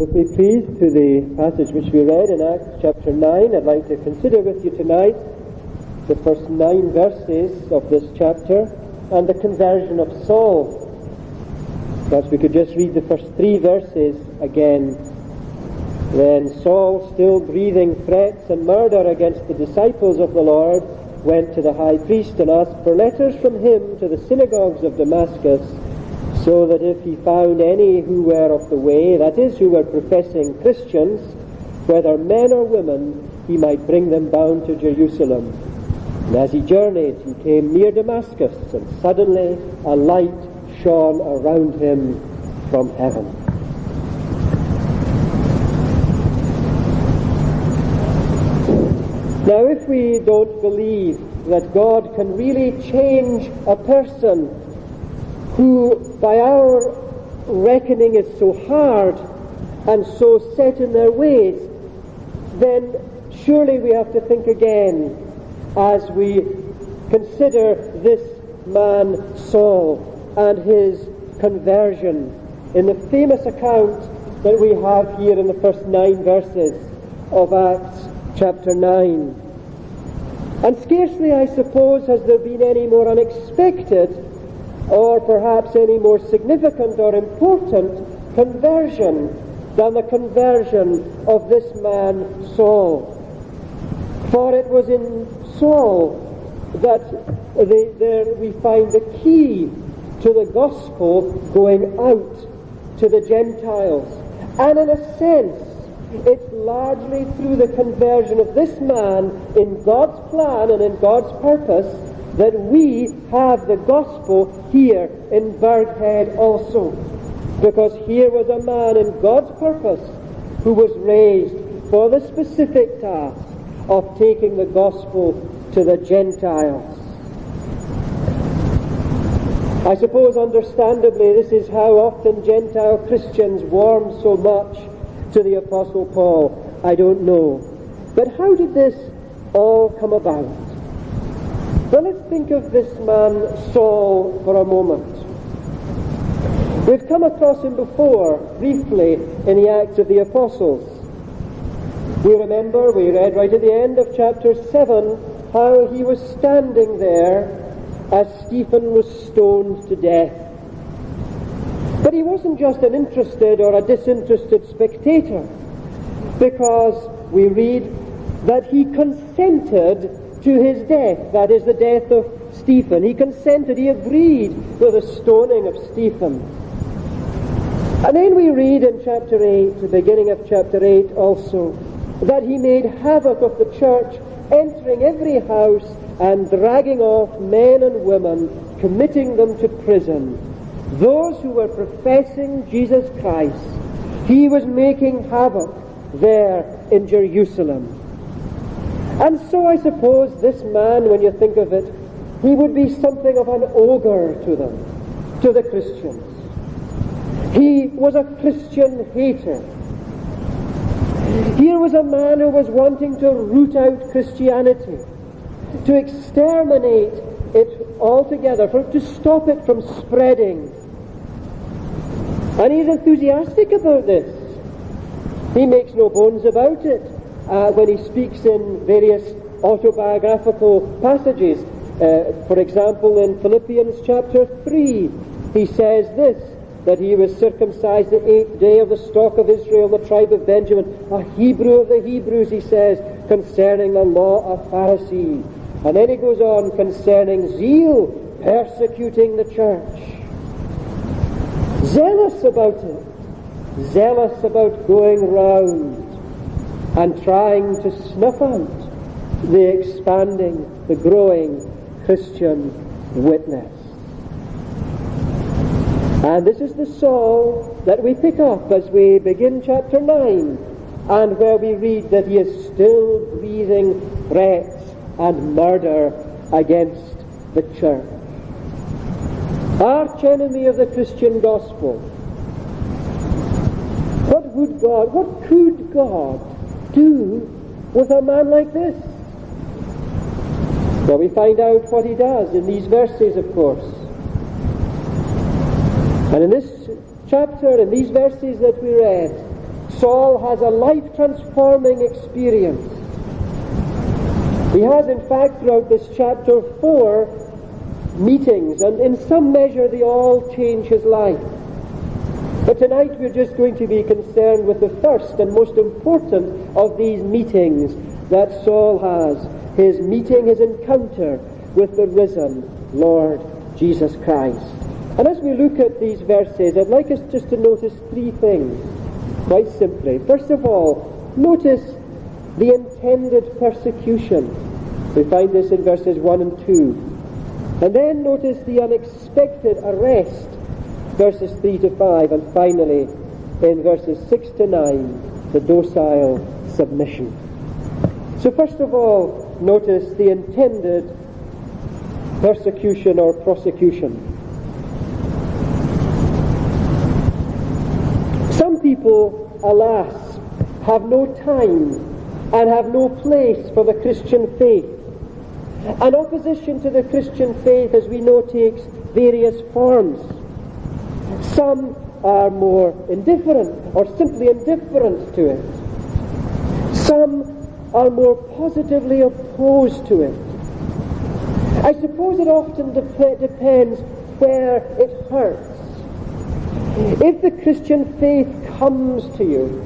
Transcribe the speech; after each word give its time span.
If 0.00 0.10
we 0.10 0.22
please 0.22 0.64
to 0.78 0.90
the 0.90 1.26
passage 1.34 1.74
which 1.74 1.92
we 1.92 2.06
read 2.06 2.30
in 2.30 2.40
Acts 2.40 2.70
chapter 2.80 3.12
9, 3.12 3.52
I'd 3.52 3.64
like 3.64 3.88
to 3.88 3.96
consider 3.96 4.38
with 4.38 4.64
you 4.64 4.70
tonight 4.70 5.16
the 6.06 6.14
first 6.22 6.48
nine 6.48 6.92
verses 6.92 7.50
of 7.72 7.90
this 7.90 8.04
chapter 8.16 8.70
and 9.10 9.28
the 9.28 9.34
conversion 9.34 9.98
of 9.98 10.24
Saul. 10.24 10.86
Perhaps 12.08 12.30
we 12.30 12.38
could 12.38 12.52
just 12.52 12.76
read 12.76 12.94
the 12.94 13.02
first 13.10 13.26
three 13.34 13.58
verses 13.58 14.14
again. 14.40 14.94
Then 16.12 16.54
Saul, 16.62 17.10
still 17.14 17.40
breathing 17.40 17.96
threats 18.06 18.50
and 18.50 18.64
murder 18.64 19.10
against 19.10 19.48
the 19.48 19.54
disciples 19.54 20.20
of 20.20 20.32
the 20.32 20.40
Lord, 20.40 20.84
went 21.24 21.56
to 21.56 21.60
the 21.60 21.72
high 21.72 21.98
priest 21.98 22.38
and 22.38 22.50
asked 22.50 22.84
for 22.84 22.94
letters 22.94 23.34
from 23.42 23.58
him 23.58 23.98
to 23.98 24.06
the 24.06 24.18
synagogues 24.28 24.84
of 24.84 24.96
Damascus 24.96 25.60
so 26.48 26.66
that 26.66 26.80
if 26.80 27.04
he 27.04 27.14
found 27.16 27.60
any 27.60 28.00
who 28.00 28.22
were 28.22 28.50
of 28.50 28.70
the 28.70 28.74
way, 28.74 29.18
that 29.18 29.38
is, 29.38 29.58
who 29.58 29.68
were 29.68 29.84
professing 29.84 30.58
Christians, 30.62 31.20
whether 31.86 32.16
men 32.16 32.54
or 32.54 32.64
women, 32.64 33.30
he 33.46 33.58
might 33.58 33.86
bring 33.86 34.08
them 34.08 34.30
bound 34.30 34.66
to 34.66 34.74
Jerusalem. 34.74 35.52
And 36.28 36.36
as 36.36 36.50
he 36.50 36.62
journeyed, 36.62 37.20
he 37.22 37.34
came 37.44 37.74
near 37.74 37.92
Damascus, 37.92 38.72
and 38.72 38.88
suddenly 39.02 39.58
a 39.84 39.94
light 39.94 40.32
shone 40.82 41.20
around 41.20 41.74
him 41.74 42.18
from 42.70 42.96
heaven. 42.96 43.26
Now, 49.44 49.66
if 49.66 49.86
we 49.86 50.20
don't 50.20 50.62
believe 50.62 51.18
that 51.48 51.74
God 51.74 52.14
can 52.16 52.38
really 52.38 52.70
change 52.90 53.50
a 53.66 53.76
person 53.76 54.48
who 55.58 56.16
by 56.20 56.38
our 56.38 56.94
reckoning 57.48 58.14
is 58.14 58.38
so 58.38 58.52
hard 58.68 59.18
and 59.88 60.06
so 60.06 60.38
set 60.54 60.78
in 60.78 60.92
their 60.92 61.10
ways, 61.10 61.60
then 62.60 62.94
surely 63.44 63.80
we 63.80 63.92
have 63.92 64.12
to 64.12 64.20
think 64.20 64.46
again 64.46 65.16
as 65.76 66.08
we 66.12 66.46
consider 67.10 67.74
this 68.04 68.22
man 68.66 69.36
Saul 69.36 69.98
and 70.36 70.58
his 70.58 71.08
conversion 71.40 72.32
in 72.74 72.86
the 72.86 72.94
famous 73.10 73.44
account 73.44 74.00
that 74.44 74.56
we 74.60 74.68
have 74.80 75.18
here 75.18 75.36
in 75.40 75.48
the 75.48 75.58
first 75.60 75.84
nine 75.86 76.22
verses 76.22 76.88
of 77.32 77.52
Acts 77.52 78.06
chapter 78.38 78.76
9. 78.76 79.34
And 80.62 80.78
scarcely, 80.82 81.32
I 81.32 81.46
suppose, 81.46 82.06
has 82.06 82.22
there 82.26 82.38
been 82.38 82.62
any 82.62 82.86
more 82.86 83.08
unexpected 83.08 84.27
or 84.90 85.20
perhaps 85.20 85.76
any 85.76 85.98
more 85.98 86.18
significant 86.18 86.98
or 86.98 87.14
important 87.14 88.34
conversion 88.34 89.28
than 89.76 89.94
the 89.94 90.02
conversion 90.02 91.04
of 91.26 91.48
this 91.48 91.74
man 91.82 92.54
Saul. 92.56 93.14
For 94.30 94.54
it 94.54 94.66
was 94.66 94.88
in 94.88 95.26
Saul 95.58 96.24
that 96.82 97.10
the, 97.54 97.94
there 97.98 98.34
we 98.34 98.52
find 98.60 98.92
the 98.92 99.00
key 99.22 99.70
to 100.22 100.32
the 100.32 100.50
gospel 100.52 101.32
going 101.54 101.98
out 101.98 102.98
to 102.98 103.08
the 103.08 103.20
Gentiles. 103.26 104.08
And 104.58 104.78
in 104.78 104.90
a 104.90 105.18
sense, 105.18 105.62
it's 106.26 106.52
largely 106.52 107.24
through 107.36 107.56
the 107.56 107.68
conversion 107.74 108.40
of 108.40 108.54
this 108.54 108.80
man 108.80 109.30
in 109.56 109.82
God's 109.84 110.18
plan 110.30 110.70
and 110.70 110.82
in 110.82 110.98
God's 110.98 111.30
purpose 111.40 112.07
that 112.38 112.54
we 112.54 113.12
have 113.32 113.66
the 113.66 113.76
gospel 113.86 114.46
here 114.70 115.10
in 115.32 115.52
Burghead 115.58 116.36
also. 116.36 116.92
Because 117.60 117.92
here 118.06 118.30
was 118.30 118.48
a 118.48 118.64
man 118.64 118.96
in 118.96 119.20
God's 119.20 119.50
purpose 119.58 120.08
who 120.62 120.72
was 120.72 120.96
raised 120.98 121.90
for 121.90 122.08
the 122.08 122.20
specific 122.28 123.00
task 123.00 123.44
of 123.88 124.16
taking 124.18 124.56
the 124.56 124.66
gospel 124.66 125.34
to 125.72 125.82
the 125.82 125.96
Gentiles. 125.96 126.94
I 129.84 129.96
suppose 129.96 130.36
understandably 130.36 131.32
this 131.32 131.50
is 131.50 131.66
how 131.68 131.98
often 131.98 132.44
Gentile 132.44 132.98
Christians 133.08 133.62
warm 133.64 134.12
so 134.22 134.36
much 134.36 134.78
to 135.32 135.42
the 135.42 135.54
Apostle 135.54 136.06
Paul. 136.06 136.80
I 136.84 136.94
don't 136.94 137.22
know. 137.22 137.58
But 138.14 138.28
how 138.36 138.54
did 138.54 138.74
this 138.74 138.94
all 139.54 139.90
come 139.98 140.12
about? 140.12 140.67
Well, 141.90 142.02
let's 142.02 142.20
think 142.28 142.50
of 142.50 142.70
this 142.70 142.92
man 142.98 143.72
Saul 143.72 144.42
for 144.44 144.56
a 144.56 144.64
moment. 144.64 145.06
We've 146.86 147.08
come 147.08 147.22
across 147.22 147.64
him 147.64 147.76
before, 147.76 148.36
briefly, 148.58 149.14
in 149.14 149.62
the 149.62 149.70
Acts 149.70 149.98
of 149.98 150.06
the 150.06 150.18
Apostles. 150.18 150.84
We 152.26 152.34
remember, 152.34 152.92
we 152.92 153.10
read 153.10 153.34
right 153.36 153.50
at 153.50 153.62
the 153.62 153.72
end 153.72 153.98
of 153.98 154.14
chapter 154.14 154.54
7, 154.70 155.50
how 155.54 155.86
he 155.86 156.04
was 156.04 156.20
standing 156.38 156.98
there 156.98 157.48
as 158.12 158.28
Stephen 158.46 158.92
was 158.92 159.06
stoned 159.26 159.88
to 159.88 159.96
death. 159.96 160.34
But 162.04 162.12
he 162.12 162.22
wasn't 162.22 162.58
just 162.58 162.82
an 162.82 162.94
interested 162.94 163.62
or 163.62 163.74
a 163.78 163.80
disinterested 163.80 164.68
spectator, 164.68 165.48
because 166.38 167.08
we 167.30 167.46
read 167.48 167.90
that 168.44 168.66
he 168.66 168.84
consented 168.84 170.27
to 170.48 170.62
his 170.62 170.80
death, 170.88 171.32
that 171.32 171.50
is 171.50 171.62
the 171.64 171.74
death 171.74 172.10
of 172.10 172.24
Stephen. 172.54 173.02
He 173.02 173.12
consented, 173.12 173.76
he 173.76 173.88
agreed 173.88 174.56
with 174.80 174.94
the 174.94 175.02
stoning 175.02 175.66
of 175.66 175.76
Stephen. 175.92 176.40
And 178.06 178.16
then 178.16 178.34
we 178.34 178.48
read 178.48 178.82
in 178.82 179.02
chapter 179.04 179.44
8, 179.44 179.82
the 179.82 179.88
beginning 179.88 180.30
of 180.30 180.48
chapter 180.48 180.82
8 180.82 181.12
also, 181.12 181.72
that 182.22 182.44
he 182.44 182.56
made 182.56 182.86
havoc 182.86 183.42
of 183.42 183.58
the 183.58 183.66
church, 183.78 184.18
entering 184.50 185.02
every 185.02 185.38
house 185.40 185.84
and 186.18 186.48
dragging 186.48 187.00
off 187.00 187.38
men 187.40 187.82
and 187.82 188.02
women, 188.02 188.48
committing 188.80 189.36
them 189.36 189.58
to 189.58 189.68
prison. 189.68 190.38
Those 190.98 191.42
who 191.42 191.50
were 191.50 191.68
professing 191.68 192.66
Jesus 192.70 193.06
Christ, 193.20 193.62
he 194.26 194.48
was 194.48 194.64
making 194.64 195.28
havoc 195.28 195.74
there 196.14 196.64
in 196.90 197.06
Jerusalem. 197.06 197.97
And 199.20 199.40
so 199.50 199.66
I 199.66 199.76
suppose 199.76 200.40
this 200.40 200.62
man, 200.62 201.08
when 201.08 201.22
you 201.22 201.32
think 201.32 201.56
of 201.56 201.72
it, 201.72 201.92
he 202.40 202.50
would 202.50 202.72
be 202.72 202.88
something 202.88 203.36
of 203.36 203.48
an 203.48 203.64
ogre 203.74 204.40
to 204.44 204.54
them, 204.54 205.40
to 205.42 205.52
the 205.52 205.64
Christians. 205.64 206.22
He 207.56 207.88
was 207.88 208.14
a 208.14 208.22
Christian 208.40 209.10
hater. 209.12 209.58
Here 211.56 211.80
was 211.80 211.94
a 211.94 212.02
man 212.04 212.38
who 212.38 212.48
was 212.48 212.68
wanting 212.68 213.18
to 213.18 213.32
root 213.32 213.74
out 213.74 214.12
Christianity, 214.12 214.98
to 215.84 215.96
exterminate 215.96 217.14
it 217.54 217.86
altogether, 217.98 218.68
for, 218.68 218.84
to 218.84 219.00
stop 219.00 219.48
it 219.48 219.66
from 219.66 219.82
spreading. 219.98 220.72
And 222.60 222.72
he's 222.72 222.86
enthusiastic 222.86 223.72
about 223.72 224.06
this. 224.06 224.32
He 225.54 225.66
makes 225.66 225.92
no 225.94 226.08
bones 226.08 226.44
about 226.44 226.86
it 226.86 227.17
uh, 227.48 227.72
when 227.72 227.88
he 227.88 228.02
speaks 228.04 228.44
in 228.44 228.84
various 228.86 229.22
autobiographical 229.62 230.80
passages. 231.02 231.58
Uh, 232.00 232.44
for 232.46 232.58
example, 232.58 233.24
in 233.24 233.40
Philippians 233.40 234.06
chapter 234.06 234.46
3, 234.64 235.10
he 235.54 235.66
says 235.66 236.06
this, 236.16 236.38
that 236.84 236.98
he 236.98 237.14
was 237.14 237.36
circumcised 237.36 238.10
the 238.10 238.24
eighth 238.30 238.60
day 238.60 238.78
of 238.78 238.88
the 238.88 238.96
stock 238.96 239.36
of 239.36 239.50
Israel, 239.50 239.88
the 239.88 240.06
tribe 240.06 240.32
of 240.32 240.46
Benjamin, 240.46 240.86
a 241.10 241.22
Hebrew 241.34 241.80
of 241.80 241.88
the 241.88 242.00
Hebrews, 242.00 242.50
he 242.50 242.60
says, 242.60 242.98
concerning 243.28 243.94
the 243.94 244.04
law 244.04 244.52
of 244.52 244.66
Pharisee. 244.70 245.44
And 245.84 245.96
then 245.96 246.08
he 246.08 246.16
goes 246.16 246.40
on 246.40 246.76
concerning 246.76 247.56
zeal, 247.56 248.06
persecuting 248.42 249.36
the 249.36 249.44
church. 249.44 250.18
Zealous 251.84 252.42
about 252.44 252.76
it. 252.76 253.04
Zealous 253.92 254.42
about 254.44 254.86
going 254.86 255.20
round 255.20 256.07
and 256.98 257.22
trying 257.22 257.80
to 257.80 257.92
snuff 258.08 258.42
out 258.42 259.50
the 259.52 259.78
expanding, 259.78 260.56
the 260.88 260.96
growing 260.96 261.62
Christian 262.04 262.74
witness. 263.14 263.72
And 266.24 266.44
this 266.44 266.58
is 266.58 266.74
the 266.74 266.86
Saul 266.86 267.80
that 267.86 268.02
we 268.02 268.14
pick 268.14 268.40
up 268.40 268.72
as 268.72 268.90
we 268.90 269.20
begin 269.20 269.62
chapter 269.64 270.00
9 270.00 270.58
and 271.08 271.38
where 271.38 271.56
we 271.56 271.74
read 271.74 272.10
that 272.10 272.26
he 272.26 272.38
is 272.38 272.66
still 272.66 273.24
breathing 273.36 274.00
threats 274.28 274.74
and 275.20 275.54
murder 275.54 276.12
against 276.52 277.16
the 277.54 277.62
church. 277.78 278.10
Arch 279.80 280.24
enemy 280.24 280.66
of 280.66 280.74
the 280.74 280.86
Christian 280.86 281.40
gospel. 281.40 282.00
What 284.26 284.46
would 284.46 284.80
God, 284.80 285.12
what 285.12 285.48
could 285.48 285.92
God 285.92 286.57
do 286.92 287.40
with 287.94 288.10
a 288.10 288.22
man 288.22 288.50
like 288.50 288.72
this? 288.72 288.94
Well, 291.08 291.18
we 291.18 291.28
find 291.28 291.58
out 291.60 291.90
what 291.90 292.04
he 292.04 292.14
does 292.14 292.54
in 292.54 292.66
these 292.66 292.86
verses, 292.86 293.36
of 293.36 293.52
course. 293.54 293.84
And 296.34 296.44
in 296.44 296.50
this 296.50 296.90
chapter, 297.28 297.78
in 297.78 297.90
these 297.90 298.10
verses 298.10 298.58
that 298.60 298.82
we 298.82 298.94
read, 298.94 299.32
Saul 299.98 300.38
has 300.48 300.60
a 300.60 300.68
life 300.68 301.16
transforming 301.16 302.02
experience. 302.02 302.92
He 304.74 304.82
has, 304.82 305.08
in 305.08 305.26
fact, 305.28 305.60
throughout 305.60 305.88
this 305.88 306.06
chapter, 306.14 306.60
four 306.80 307.26
meetings, 308.16 308.82
and 308.82 309.00
in 309.00 309.16
some 309.28 309.50
measure 309.50 309.88
they 309.88 310.02
all 310.02 310.54
change 310.54 310.86
his 310.86 311.04
life. 311.04 311.40
But 312.68 312.80
tonight 312.80 313.18
we're 313.18 313.32
just 313.32 313.56
going 313.56 313.76
to 313.76 313.86
be 313.86 314.02
concerned 314.02 314.66
with 314.66 314.80
the 314.80 314.90
first 315.00 315.40
and 315.40 315.54
most 315.54 315.78
important 315.78 316.76
of 316.76 316.98
these 316.98 317.22
meetings 317.22 317.96
that 318.28 318.62
Saul 318.62 318.98
has. 318.98 319.38
His 319.78 320.00
meeting, 320.00 320.48
his 320.48 320.60
encounter 320.60 321.38
with 321.74 321.96
the 321.96 322.06
risen 322.06 322.68
Lord 322.92 323.40
Jesus 323.78 324.16
Christ. 324.16 324.66
And 325.16 325.26
as 325.26 325.38
we 325.38 325.54
look 325.54 325.78
at 325.78 325.98
these 325.98 326.20
verses, 326.20 326.76
I'd 326.76 326.88
like 326.88 327.10
us 327.10 327.20
just 327.32 327.48
to 327.48 327.56
notice 327.56 327.94
three 328.10 328.32
things, 328.32 328.78
quite 329.46 329.68
simply. 329.70 330.18
First 330.26 330.50
of 330.50 330.66
all, 330.66 331.32
notice 331.38 331.94
the 332.58 332.74
intended 332.74 333.58
persecution. 333.58 334.44
We 335.14 335.24
find 335.24 335.54
this 335.54 335.70
in 335.70 335.84
verses 335.84 336.18
1 336.18 336.42
and 336.42 336.66
2. 336.66 336.74
And 337.80 337.96
then 337.96 338.22
notice 338.22 338.62
the 338.66 338.82
unexpected 338.82 339.78
arrest 339.78 340.57
verses 341.18 341.50
3 341.60 341.78
to 341.78 341.90
5, 341.96 342.30
and 342.30 342.54
finally 342.54 343.02
in 343.60 343.82
verses 343.82 344.16
6 344.28 344.50
to 344.56 344.68
9, 344.68 345.50
the 345.52 345.58
docile 345.58 346.38
submission. 346.72 347.36
So 348.40 348.52
first 348.52 348.78
of 348.78 348.94
all, 348.94 349.58
notice 349.60 350.16
the 350.16 350.30
intended 350.30 351.04
persecution 352.40 353.18
or 353.18 353.34
prosecution. 353.34 354.14
Some 358.52 358.80
people, 358.80 359.58
alas, 359.64 360.38
have 360.86 361.02
no 361.02 361.26
time 361.44 361.94
and 362.54 362.70
have 362.70 362.92
no 362.92 363.08
place 363.08 363.68
for 363.74 363.84
the 363.84 363.94
Christian 363.94 364.56
faith. 364.56 364.86
And 366.00 366.14
opposition 366.14 366.80
to 366.82 366.90
the 366.90 367.02
Christian 367.02 367.60
faith, 367.64 367.92
as 367.92 368.06
we 368.06 368.20
know, 368.20 368.42
takes 368.42 368.82
various 369.14 369.60
forms. 369.72 370.37
Some 371.54 371.96
are 372.24 372.50
more 372.50 372.94
indifferent 373.08 373.94
or 373.94 374.06
simply 374.16 374.48
indifferent 374.48 375.34
to 375.34 375.50
it. 375.50 376.94
Some 376.94 377.44
are 377.94 378.10
more 378.10 378.36
positively 378.56 379.20
opposed 379.22 380.06
to 380.08 380.22
it. 380.22 380.34
I 381.84 381.92
suppose 382.00 382.38
it 382.40 382.48
often 382.48 382.92
de- 382.92 383.36
depends 383.36 384.00
where 384.40 384.78
it 384.98 385.30
hurts. 385.30 385.68
If 387.22 387.40
the 387.42 387.50
Christian 387.62 388.18
faith 388.18 388.48
comes 388.78 389.24
to 389.36 389.44
you 389.44 389.82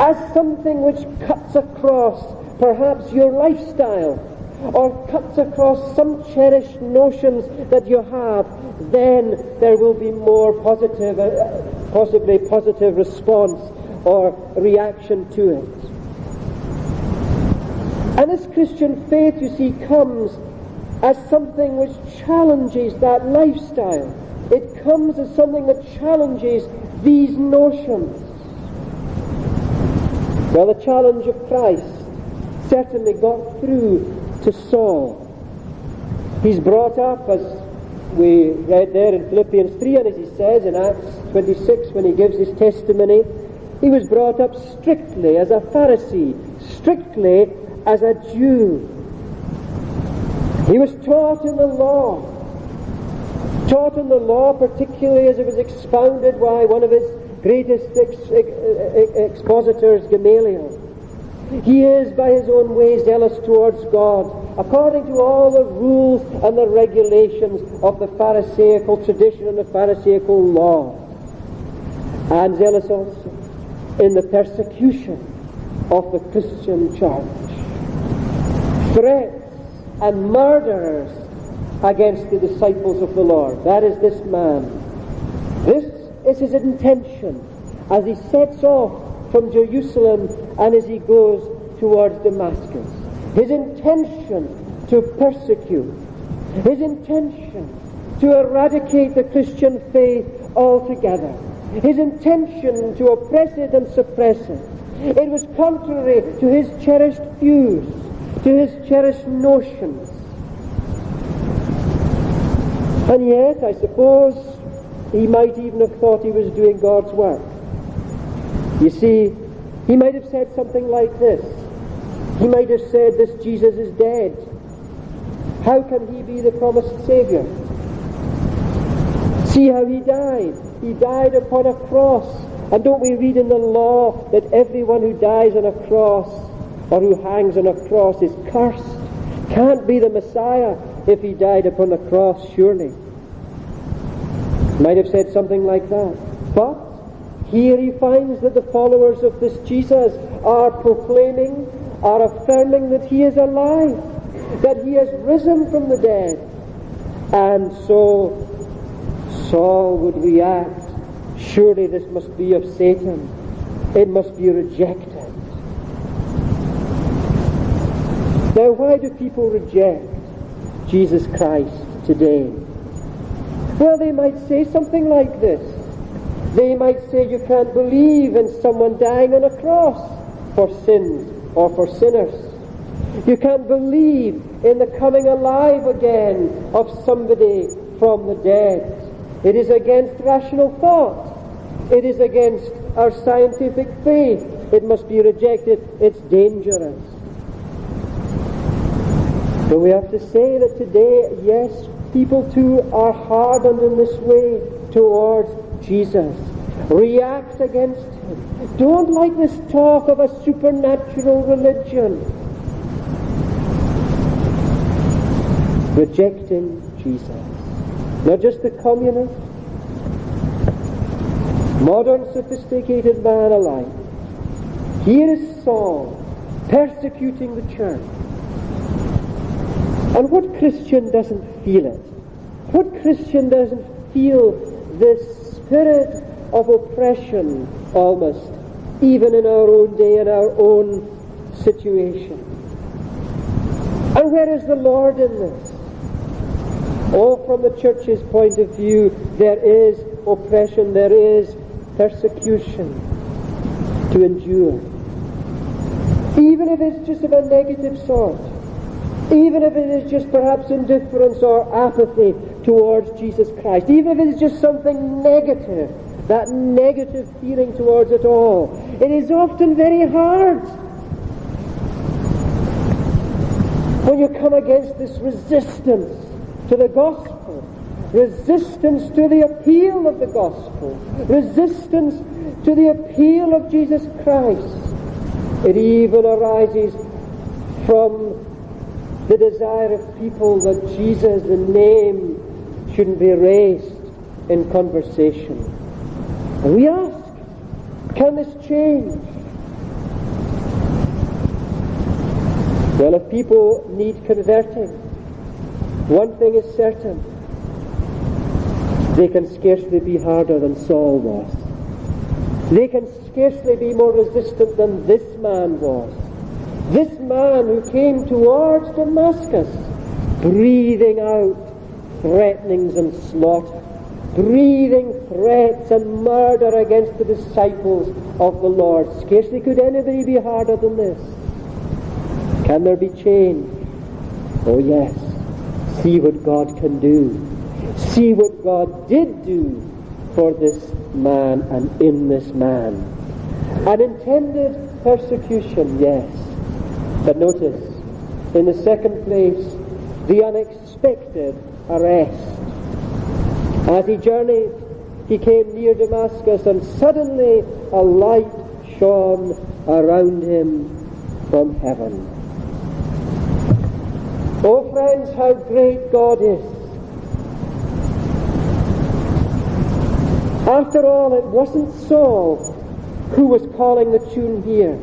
as 0.00 0.16
something 0.32 0.82
which 0.82 1.04
cuts 1.26 1.54
across 1.54 2.24
perhaps 2.58 3.12
your 3.12 3.30
lifestyle 3.32 4.16
or 4.62 5.06
cuts 5.08 5.38
across 5.38 5.94
some 5.94 6.24
cherished 6.34 6.80
notions 6.80 7.44
that 7.70 7.86
you 7.86 8.02
have, 8.02 8.46
then 8.92 9.30
there 9.60 9.76
will 9.76 9.94
be 9.94 10.10
more 10.10 10.52
positive, 10.62 11.18
uh, 11.18 11.62
possibly 11.92 12.38
positive 12.38 12.96
response 12.96 13.60
or 14.04 14.32
reaction 14.56 15.28
to 15.30 15.58
it. 15.58 15.96
And 18.18 18.30
this 18.30 18.46
Christian 18.54 19.06
faith, 19.08 19.40
you 19.42 19.54
see, 19.56 19.72
comes 19.86 20.32
as 21.02 21.16
something 21.28 21.76
which 21.76 21.94
challenges 22.18 22.94
that 23.00 23.26
lifestyle. 23.26 24.14
It 24.50 24.82
comes 24.82 25.18
as 25.18 25.34
something 25.34 25.66
that 25.66 25.84
challenges 25.98 26.66
these 27.02 27.36
notions. 27.36 28.22
Well, 30.52 30.72
the 30.72 30.82
challenge 30.82 31.26
of 31.26 31.36
Christ 31.48 31.84
certainly 32.70 33.12
got 33.12 33.60
through 33.60 34.25
to 34.46 34.52
Saul. 34.52 35.26
He's 36.40 36.60
brought 36.60 37.00
up, 37.00 37.28
as 37.28 37.42
we 38.12 38.50
read 38.50 38.92
there 38.92 39.12
in 39.12 39.28
Philippians 39.28 39.76
3, 39.80 39.96
and 39.96 40.06
as 40.06 40.16
he 40.16 40.26
says 40.36 40.64
in 40.64 40.76
Acts 40.76 41.18
26 41.32 41.90
when 41.90 42.04
he 42.04 42.12
gives 42.12 42.38
his 42.38 42.56
testimony, 42.56 43.24
he 43.80 43.90
was 43.90 44.06
brought 44.08 44.40
up 44.40 44.54
strictly 44.54 45.36
as 45.36 45.50
a 45.50 45.58
Pharisee, 45.74 46.32
strictly 46.62 47.50
as 47.86 48.02
a 48.02 48.14
Jew. 48.32 48.86
He 50.70 50.78
was 50.78 50.94
taught 51.04 51.44
in 51.44 51.56
the 51.56 51.66
law, 51.66 52.22
taught 53.68 53.98
in 53.98 54.08
the 54.08 54.14
law, 54.14 54.52
particularly 54.52 55.26
as 55.26 55.40
it 55.40 55.46
was 55.46 55.56
expounded 55.56 56.38
by 56.40 56.66
one 56.66 56.84
of 56.84 56.92
his 56.92 57.02
greatest 57.42 57.90
ex- 57.96 58.30
ex- 58.30 59.10
expositors, 59.16 60.06
Gamaliel. 60.06 60.85
He 61.50 61.84
is, 61.84 62.12
by 62.12 62.30
his 62.30 62.48
own 62.48 62.74
way, 62.74 63.02
zealous 63.04 63.38
towards 63.46 63.84
God, 63.86 64.58
according 64.58 65.06
to 65.06 65.20
all 65.20 65.52
the 65.52 65.64
rules 65.64 66.22
and 66.42 66.58
the 66.58 66.66
regulations 66.66 67.62
of 67.84 68.00
the 68.00 68.08
Pharisaical 68.08 69.04
tradition 69.04 69.46
and 69.46 69.56
the 69.56 69.64
Pharisaical 69.64 70.44
law. 70.44 71.02
And 72.32 72.56
zealous 72.56 72.86
also 72.86 73.30
in 74.00 74.14
the 74.14 74.22
persecution 74.22 75.14
of 75.92 76.10
the 76.10 76.18
Christian 76.32 76.96
church. 76.96 77.24
Threats 78.94 79.44
and 80.02 80.30
murderers 80.30 81.12
against 81.84 82.28
the 82.30 82.40
disciples 82.40 83.02
of 83.02 83.14
the 83.14 83.22
Lord. 83.22 83.62
That 83.62 83.84
is 83.84 83.96
this 84.00 84.24
man. 84.24 84.64
This 85.64 85.84
is 86.26 86.40
his 86.40 86.54
intention 86.54 87.46
as 87.88 88.04
he 88.04 88.16
sets 88.30 88.64
off 88.64 89.05
from 89.30 89.52
Jerusalem 89.52 90.28
and 90.58 90.74
as 90.74 90.86
he 90.86 90.98
goes 90.98 91.42
towards 91.80 92.18
Damascus. 92.22 92.88
His 93.34 93.50
intention 93.50 94.86
to 94.88 95.02
persecute, 95.18 95.92
his 96.64 96.80
intention 96.80 97.68
to 98.20 98.38
eradicate 98.38 99.14
the 99.14 99.24
Christian 99.24 99.80
faith 99.92 100.26
altogether, 100.56 101.32
his 101.82 101.98
intention 101.98 102.96
to 102.96 103.08
oppress 103.08 103.56
it 103.58 103.74
and 103.74 103.86
suppress 103.92 104.38
it. 104.48 104.70
It 105.02 105.28
was 105.28 105.46
contrary 105.56 106.22
to 106.40 106.46
his 106.46 106.68
cherished 106.82 107.22
views, 107.40 107.86
to 108.44 108.48
his 108.48 108.88
cherished 108.88 109.26
notions. 109.26 110.08
And 113.10 113.28
yet, 113.28 113.62
I 113.62 113.72
suppose, 113.74 114.34
he 115.12 115.26
might 115.26 115.58
even 115.58 115.80
have 115.80 115.94
thought 116.00 116.24
he 116.24 116.30
was 116.30 116.50
doing 116.54 116.80
God's 116.80 117.12
work. 117.12 117.42
You 118.80 118.90
see, 118.90 119.34
he 119.86 119.96
might 119.96 120.14
have 120.14 120.28
said 120.30 120.54
something 120.54 120.88
like 120.88 121.18
this. 121.18 121.42
He 122.38 122.46
might 122.46 122.68
have 122.68 122.82
said, 122.90 123.16
This 123.16 123.42
Jesus 123.42 123.74
is 123.76 123.90
dead. 123.96 124.36
How 125.64 125.82
can 125.82 126.14
he 126.14 126.22
be 126.22 126.40
the 126.40 126.52
promised 126.52 127.06
Saviour? 127.06 127.44
See 129.46 129.68
how 129.68 129.86
he 129.86 130.00
died. 130.00 130.54
He 130.82 130.92
died 130.92 131.34
upon 131.34 131.66
a 131.66 131.74
cross. 131.88 132.26
And 132.72 132.84
don't 132.84 133.00
we 133.00 133.14
read 133.14 133.36
in 133.36 133.48
the 133.48 133.56
law 133.56 134.28
that 134.32 134.52
everyone 134.52 135.00
who 135.00 135.18
dies 135.18 135.54
on 135.56 135.64
a 135.64 135.72
cross 135.86 136.28
or 136.90 137.00
who 137.00 137.22
hangs 137.22 137.56
on 137.56 137.66
a 137.66 137.88
cross 137.88 138.20
is 138.20 138.32
cursed? 138.52 138.84
Can't 139.50 139.86
be 139.86 139.98
the 139.98 140.10
Messiah 140.10 140.76
if 141.06 141.22
he 141.22 141.32
died 141.32 141.64
upon 141.66 141.88
the 141.88 141.98
cross, 142.10 142.46
surely. 142.54 142.92
Might 144.80 144.98
have 144.98 145.08
said 145.08 145.32
something 145.32 145.64
like 145.64 145.88
that. 145.88 146.54
But 146.54 146.85
here 147.50 147.76
he 147.76 147.92
finds 147.92 148.40
that 148.40 148.54
the 148.54 148.62
followers 148.62 149.22
of 149.22 149.38
this 149.38 149.56
Jesus 149.68 150.12
are 150.44 150.70
proclaiming, 150.70 151.70
are 152.02 152.24
affirming 152.24 152.90
that 152.90 153.04
he 153.06 153.22
is 153.22 153.36
alive, 153.36 153.96
that 154.62 154.84
he 154.84 154.94
has 154.94 155.08
risen 155.20 155.70
from 155.70 155.88
the 155.88 155.96
dead. 155.98 156.38
And 157.32 157.72
so 157.86 158.42
Saul 159.50 159.96
would 159.98 160.16
react, 160.16 160.90
surely 161.38 161.86
this 161.86 162.06
must 162.10 162.36
be 162.36 162.54
of 162.54 162.64
Satan. 162.76 163.32
It 163.94 164.08
must 164.08 164.36
be 164.36 164.50
rejected. 164.50 165.12
Now 168.56 168.72
why 168.72 168.98
do 168.98 169.10
people 169.10 169.50
reject 169.50 170.06
Jesus 170.88 171.26
Christ 171.36 171.74
today? 172.06 172.50
Well, 173.78 173.98
they 173.98 174.12
might 174.12 174.38
say 174.48 174.64
something 174.64 175.08
like 175.08 175.40
this. 175.40 175.60
They 176.56 176.74
might 176.74 177.10
say 177.10 177.28
you 177.28 177.38
can't 177.46 177.74
believe 177.74 178.34
in 178.34 178.48
someone 178.62 178.96
dying 178.96 179.34
on 179.34 179.44
a 179.44 179.54
cross 179.60 180.00
for 180.54 180.72
sins 180.86 181.30
or 181.54 181.68
for 181.76 181.86
sinners. 181.86 182.32
You 183.26 183.36
can't 183.36 183.68
believe 183.68 184.36
in 184.64 184.78
the 184.78 184.86
coming 184.98 185.28
alive 185.28 185.84
again 185.84 186.70
of 186.72 186.88
somebody 187.04 187.68
from 187.98 188.26
the 188.26 188.36
dead. 188.42 188.80
It 189.44 189.54
is 189.54 189.68
against 189.68 190.18
rational 190.24 190.74
thought. 190.80 191.92
It 191.92 192.06
is 192.06 192.20
against 192.20 192.72
our 192.96 193.10
scientific 193.10 193.88
faith. 194.02 194.42
It 194.72 194.82
must 194.82 195.06
be 195.08 195.20
rejected. 195.20 195.86
It's 196.00 196.18
dangerous. 196.30 197.02
So 199.68 199.78
we 199.78 199.90
have 199.90 200.10
to 200.10 200.18
say 200.18 200.56
that 200.56 200.78
today, 200.78 201.36
yes, 201.42 201.86
people 202.14 202.50
too 202.52 202.80
are 202.94 203.12
hardened 203.12 203.80
in 203.82 203.98
this 203.98 204.14
way 204.20 204.62
towards 204.90 205.65
Jesus. 205.86 206.36
React 206.90 207.60
against 207.60 208.00
him. 208.00 208.76
don't 208.76 209.10
like 209.10 209.36
this 209.36 209.56
talk 209.70 210.08
of 210.08 210.20
a 210.20 210.28
supernatural 210.44 211.42
religion. 211.46 212.20
Rejecting 215.94 216.82
Jesus. 217.02 217.28
Not 218.26 218.40
just 218.40 218.62
the 218.62 218.70
communist, 218.82 219.32
modern 221.82 222.32
sophisticated 222.32 223.22
man 223.22 223.52
alike. 223.52 223.86
Here 225.04 225.32
is 225.32 225.64
Saul 225.64 226.22
persecuting 226.68 227.54
the 227.54 227.74
church. 227.74 228.00
And 230.16 230.30
what 230.30 230.58
Christian 230.58 231.12
doesn't 231.12 231.64
feel 231.64 231.86
it? 231.86 232.00
What 232.72 233.02
Christian 233.02 233.48
doesn't 233.48 234.12
feel 234.12 234.52
this 234.98 235.35
spirit 235.66 236.22
of 236.52 236.68
oppression 236.68 237.66
almost, 237.92 238.52
even 239.02 239.34
in 239.34 239.44
our 239.46 239.68
own 239.68 239.96
day, 239.96 240.18
in 240.20 240.28
our 240.28 240.50
own 240.58 241.02
situation? 241.64 242.38
And 244.16 244.32
where 244.32 244.52
is 244.54 244.64
the 244.66 244.76
Lord 244.76 245.18
in 245.18 245.32
this? 245.38 245.72
Oh, 247.12 247.42
from 247.46 247.62
the 247.62 247.70
church's 247.80 248.22
point 248.30 248.58
of 248.58 248.76
view, 248.76 249.10
there 249.38 249.58
is 249.58 249.98
oppression, 250.26 250.92
there 250.92 251.12
is 251.12 251.56
persecution 251.96 252.94
to 254.12 254.24
endure. 254.24 254.78
Even 256.38 256.68
if 256.68 256.80
it's 256.80 257.06
just 257.06 257.24
of 257.24 257.32
a 257.32 257.42
negative 257.42 257.98
sort. 258.06 258.40
Even 259.32 259.62
if 259.64 259.74
it 259.74 259.88
is 259.90 260.10
just 260.10 260.30
perhaps 260.30 260.70
indifference 260.70 261.42
or 261.42 261.66
apathy 261.74 262.34
towards 262.66 263.18
Jesus 263.18 263.48
Christ. 263.62 263.88
Even 263.88 264.20
if 264.20 264.26
it 264.26 264.34
is 264.34 264.40
just 264.40 264.60
something 264.60 265.22
negative. 265.22 265.88
That 266.26 266.48
negative 266.48 267.32
feeling 267.40 267.72
towards 267.76 268.10
it 268.10 268.24
all. 268.24 268.74
It 269.00 269.10
is 269.10 269.30
often 269.30 269.76
very 269.76 270.10
hard. 270.10 270.58
When 274.04 274.18
you 274.18 274.28
come 274.28 274.52
against 274.52 274.98
this 274.98 275.16
resistance 275.18 276.26
to 276.68 276.76
the 276.76 276.88
gospel, 276.88 277.62
resistance 278.12 279.14
to 279.14 279.28
the 279.28 279.42
appeal 279.42 280.08
of 280.08 280.18
the 280.18 280.26
gospel, 280.26 280.96
resistance 281.28 282.14
to 282.64 282.74
the 282.74 282.90
appeal 282.90 283.54
of 283.54 283.70
Jesus 283.70 284.02
Christ. 284.24 284.76
It 285.64 285.76
even 285.76 286.24
arises 286.24 286.94
from 287.86 288.44
the 289.28 289.36
desire 289.36 289.92
of 289.92 290.18
people 290.18 290.60
that 290.60 290.96
Jesus, 290.96 291.42
the 291.42 291.56
name, 291.56 292.35
shouldn't 292.96 293.18
be 293.18 293.30
raised 293.30 293.92
in 294.48 294.70
conversation. 294.72 295.62
And 296.64 296.76
we 296.76 296.88
ask, 296.88 297.24
can 298.16 298.36
this 298.36 298.48
change? 298.66 299.12
Well, 302.98 303.14
if 303.14 303.30
people 303.30 303.86
need 303.90 304.24
converting, 304.24 304.88
one 306.08 306.38
thing 306.38 306.54
is 306.54 306.74
certain. 306.74 307.22
They 309.14 309.28
can 309.28 309.46
scarcely 309.54 310.00
be 310.00 310.16
harder 310.16 310.58
than 310.58 310.74
Saul 310.74 311.18
was. 311.18 312.70
They 312.70 312.88
can 312.88 313.06
scarcely 313.26 313.76
be 313.76 313.92
more 313.92 314.12
resistant 314.12 314.78
than 314.78 315.06
this 315.06 315.22
man 315.40 315.78
was. 315.80 316.14
This 316.94 317.18
man 317.18 317.66
who 317.66 317.90
came 317.90 318.26
towards 318.26 318.88
Damascus, 318.96 319.68
breathing 320.40 321.20
out 321.20 321.75
threatenings 322.26 322.96
and 322.96 323.14
slaughter, 323.30 323.80
breathing 324.34 325.12
threats 325.28 325.92
and 325.92 326.24
murder 326.24 326.78
against 326.78 327.16
the 327.18 327.24
disciples 327.24 328.08
of 328.40 328.60
the 328.60 328.68
Lord. 328.68 329.06
Scarcely 329.20 329.60
could 329.60 329.78
anybody 329.78 330.24
be 330.24 330.36
harder 330.36 330.76
than 330.76 330.96
this. 330.96 331.18
Can 332.66 332.82
there 332.82 332.96
be 332.96 333.10
change? 333.10 333.64
Oh 334.66 334.78
yes. 334.78 335.14
See 336.02 336.18
what 336.18 336.42
God 336.42 336.76
can 336.78 336.98
do. 336.98 337.38
See 337.96 338.32
what 338.32 338.64
God 338.64 339.08
did 339.08 339.46
do 339.46 339.80
for 340.34 340.52
this 340.52 340.92
man 341.14 341.62
and 341.70 342.02
in 342.02 342.28
this 342.28 342.48
man. 342.48 342.94
An 343.86 344.00
intended 344.00 344.74
persecution, 345.04 346.00
yes. 346.00 346.28
But 347.24 347.36
notice, 347.36 347.80
in 348.54 348.66
the 348.66 348.74
second 348.82 349.24
place, 349.24 349.64
the 350.26 350.42
unexpected 350.44 350.85
arrest. 351.88 352.58
As 353.88 354.06
he 354.06 354.16
journeyed, 354.16 354.72
he 355.28 355.38
came 355.38 355.74
near 355.74 355.94
Damascus, 355.94 356.66
and 356.66 356.84
suddenly 356.98 357.60
a 357.92 358.02
light 358.02 358.50
shone 358.98 359.54
around 359.88 360.42
him 360.42 360.88
from 361.50 361.78
heaven. 361.80 362.26
Oh, 364.64 364.90
friends, 364.92 365.32
how 365.36 365.52
great 365.54 366.10
God 366.10 366.38
is. 366.42 366.64
After 370.66 371.06
all, 371.06 371.38
it 371.38 371.44
wasn't 371.44 371.94
Saul 372.08 372.72
who 373.36 373.46
was 373.46 373.62
calling 373.76 374.10
the 374.10 374.18
tune 374.34 374.62
here. 374.64 374.94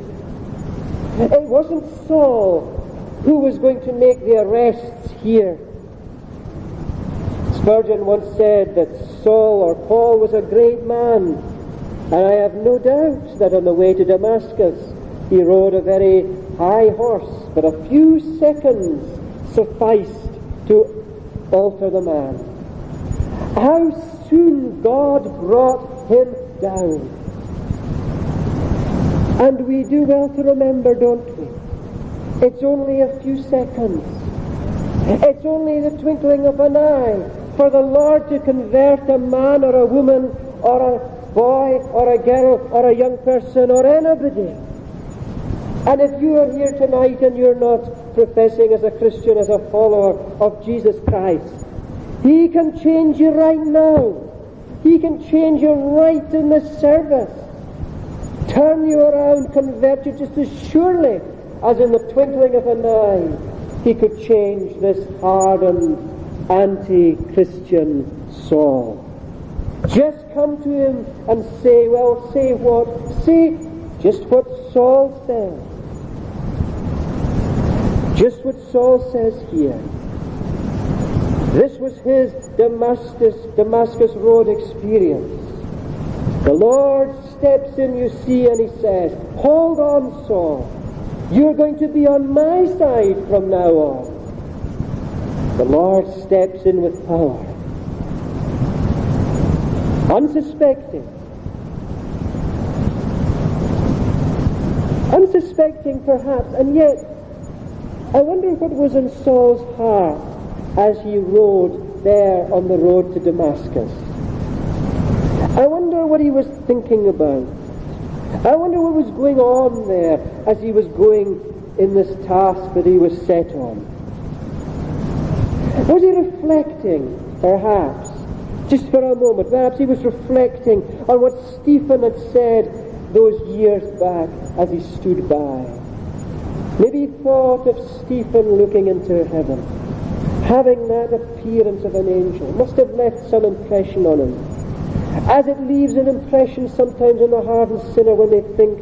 It 1.32 1.42
wasn't 1.44 1.86
Saul 2.08 2.62
who 3.24 3.40
was 3.40 3.58
going 3.60 3.80
to 3.82 3.94
make 3.94 4.20
the 4.20 4.42
arrests 4.42 5.14
here. 5.22 5.58
Spurgeon 7.63 8.05
once 8.05 8.25
said 8.36 8.75
that 8.75 8.89
Saul 9.24 9.62
or 9.62 9.75
Paul 9.88 10.20
was 10.20 10.34
a 10.34 10.41
great 10.41 10.84
man, 10.84 11.39
and 12.12 12.13
I 12.13 12.34
have 12.34 12.55
no 12.55 12.77
doubt 12.77 13.39
that 13.39 13.53
on 13.53 13.63
the 13.63 13.72
way 13.72 13.93
to 13.93 14.03
Damascus 14.03 14.93
he 15.29 15.41
rode 15.41 15.74
a 15.74 15.79
very 15.82 16.24
high 16.58 16.89
horse, 16.89 17.48
but 17.55 17.63
a 17.63 17.72
few 17.88 18.20
seconds 18.38 19.00
sufficed 19.55 20.34
to 20.67 21.05
alter 21.53 21.89
the 21.89 22.01
man. 22.01 22.36
How 23.55 23.96
soon 24.27 24.82
God 24.82 25.24
brought 25.39 26.10
him 26.10 26.36
down. 26.60 27.00
And 29.39 29.65
we 29.65 29.86
do 29.86 30.01
well 30.01 30.27
to 30.27 30.43
remember, 30.43 30.96
don't 30.96 31.25
we? 31.38 31.48
It's 32.46 32.62
only 32.62 33.00
a 33.00 33.20
few 33.22 33.41
seconds. 33.43 34.03
It's 35.24 35.46
only 35.46 35.79
the 35.79 35.98
twinkling 35.98 36.46
of 36.46 36.60
an 36.60 36.75
eye 36.75 37.43
for 37.56 37.70
the 37.70 37.80
Lord 37.80 38.30
to 38.30 38.40
convert 38.40 39.10
a 39.10 39.18
man 39.18 39.64
or 39.64 39.76
a 39.76 39.86
woman 39.86 40.36
or 40.62 40.96
a 40.96 41.14
boy 41.34 41.82
or 41.92 42.14
a 42.14 42.18
girl 42.18 42.68
or 42.72 42.90
a 42.90 42.96
young 42.96 43.18
person 43.20 43.72
or 43.72 43.86
anybody. 43.86 44.56
And 45.86 46.00
if 46.00 46.22
you 46.22 46.38
are 46.38 46.52
here 46.52 46.72
tonight 46.72 47.22
and 47.22 47.38
you're 47.38 47.56
not 47.56 48.14
professing 48.14 48.72
as 48.74 48.84
a 48.84 48.92
Christian, 48.92 49.38
as 49.38 49.50
a 49.50 49.60
follower 49.70 50.18
of 50.42 50.64
Jesus 50.64 50.96
Christ, 51.08 51.66
He 52.24 52.48
can 52.48 52.80
change 52.80 53.20
you 53.20 53.32
right 53.32 53.60
now. 53.60 54.30
He 54.82 55.00
can 55.00 55.22
change 55.30 55.62
you 55.62 55.74
right 55.74 56.34
in 56.34 56.50
this 56.50 56.80
service. 56.80 57.32
Turn 58.50 58.88
you 58.88 59.00
around, 59.00 59.52
convert 59.52 60.06
you 60.06 60.12
just 60.18 60.38
as 60.38 60.70
surely 60.70 61.20
as 61.64 61.80
in 61.80 61.92
the 61.92 62.00
twinkling 62.14 62.56
of 62.56 62.68
an 62.68 62.86
eye. 62.86 63.84
He 63.84 63.94
could 63.94 64.22
change 64.22 64.80
this 64.80 65.06
hardened, 65.20 65.98
anti-Christian 66.50 68.32
Saul. 68.32 69.00
Just 69.88 70.18
come 70.34 70.62
to 70.64 70.70
him 70.70 71.06
and 71.28 71.44
say, 71.62 71.88
well, 71.88 72.32
say 72.32 72.54
what? 72.54 72.88
Say 73.26 73.58
just 74.02 74.24
what 74.26 74.46
Saul 74.74 75.12
says. 75.28 75.60
Just 78.18 78.44
what 78.46 78.56
Saul 78.72 79.00
says 79.12 79.34
here. 79.52 79.78
This 81.54 81.78
was 81.78 81.98
his 82.00 82.34
Damascus, 82.58 83.36
Damascus 83.56 84.12
Road 84.16 84.48
experience. 84.50 85.42
The 86.46 86.54
Lord 86.54 87.16
steps 87.38 87.78
in, 87.78 87.98
you 87.98 88.10
see, 88.26 88.48
and 88.48 88.60
he 88.60 88.68
says, 88.82 89.14
Hold 89.38 89.80
on, 89.80 90.26
Saul. 90.28 90.70
You're 91.32 91.54
going 91.54 91.78
to 91.80 91.88
be 91.88 92.06
on 92.08 92.32
my 92.34 92.66
side 92.78 93.16
from 93.28 93.50
now 93.50 93.72
on. 93.72 94.12
The 95.58 95.66
Lord 95.66 96.08
steps 96.24 96.64
in 96.64 96.82
with 96.82 97.06
power. 97.06 97.38
Unsuspecting. 100.12 101.08
Unsuspecting 105.14 106.04
perhaps, 106.06 106.54
and 106.56 106.76
yet 106.76 106.98
I 108.16 108.22
wonder 108.22 108.50
what 108.50 108.72
was 108.72 108.96
in 108.96 109.10
Saul's 109.24 109.62
heart 109.78 110.20
as 110.78 111.00
he 111.04 111.18
rode 111.18 112.04
there 112.04 112.52
on 112.52 112.68
the 112.68 112.78
road 112.78 113.14
to 113.14 113.20
Damascus. 113.20 113.92
I 115.56 115.68
wonder 115.68 116.08
what 116.08 116.20
he 116.20 116.32
was 116.32 116.48
thinking 116.66 117.10
about. 117.10 117.48
I 118.44 118.56
wonder 118.56 118.82
what 118.82 118.94
was 118.94 119.12
going 119.12 119.40
on 119.40 119.88
there 119.88 120.20
as 120.48 120.60
he 120.62 120.72
was 120.72 120.88
going 120.88 121.40
in 121.78 121.94
this 121.94 122.10
task 122.26 122.74
that 122.74 122.88
he 122.88 122.98
was 122.98 123.16
set 123.28 123.52
on. 123.52 123.86
Was 125.74 126.01
he 126.01 126.12
reflecting, 126.12 127.38
perhaps, 127.42 128.10
just 128.70 128.89
for 128.89 129.03
a 129.03 129.15
moment, 129.15 129.50
perhaps 129.50 129.80
he 129.80 129.86
was 129.86 130.00
reflecting 130.03 130.82
on 131.10 131.20
what 131.20 131.34
Stephen 131.62 132.03
had 132.03 132.18
said 132.32 132.70
those 133.13 133.42
years 133.50 133.84
back 134.00 134.30
as 134.58 134.70
he 134.72 134.80
stood 134.80 135.27
by. 135.27 135.65
Maybe 136.80 137.01
he 137.01 137.08
thought 137.24 137.68
of 137.68 137.77
Stephen 138.00 138.53
looking 138.53 138.88
into 138.88 139.25
heaven, 139.25 139.62
having 140.46 140.88
that 140.88 141.12
appearance 141.12 141.84
of 141.84 141.96
an 141.96 142.08
angel. 142.08 142.51
Must 142.53 142.77
have 142.77 142.92
left 142.92 143.30
some 143.30 143.44
impression 143.44 144.06
on 144.06 144.20
him. 144.20 145.30
As 145.30 145.48
it 145.48 145.60
leaves 145.62 145.96
an 145.96 146.08
impression 146.08 146.70
sometimes 146.70 147.20
on 147.22 147.32
the 147.32 147.42
hardened 147.42 147.82
sinner 147.94 148.13
when 148.13 148.30
they 148.30 148.42
think 148.58 148.80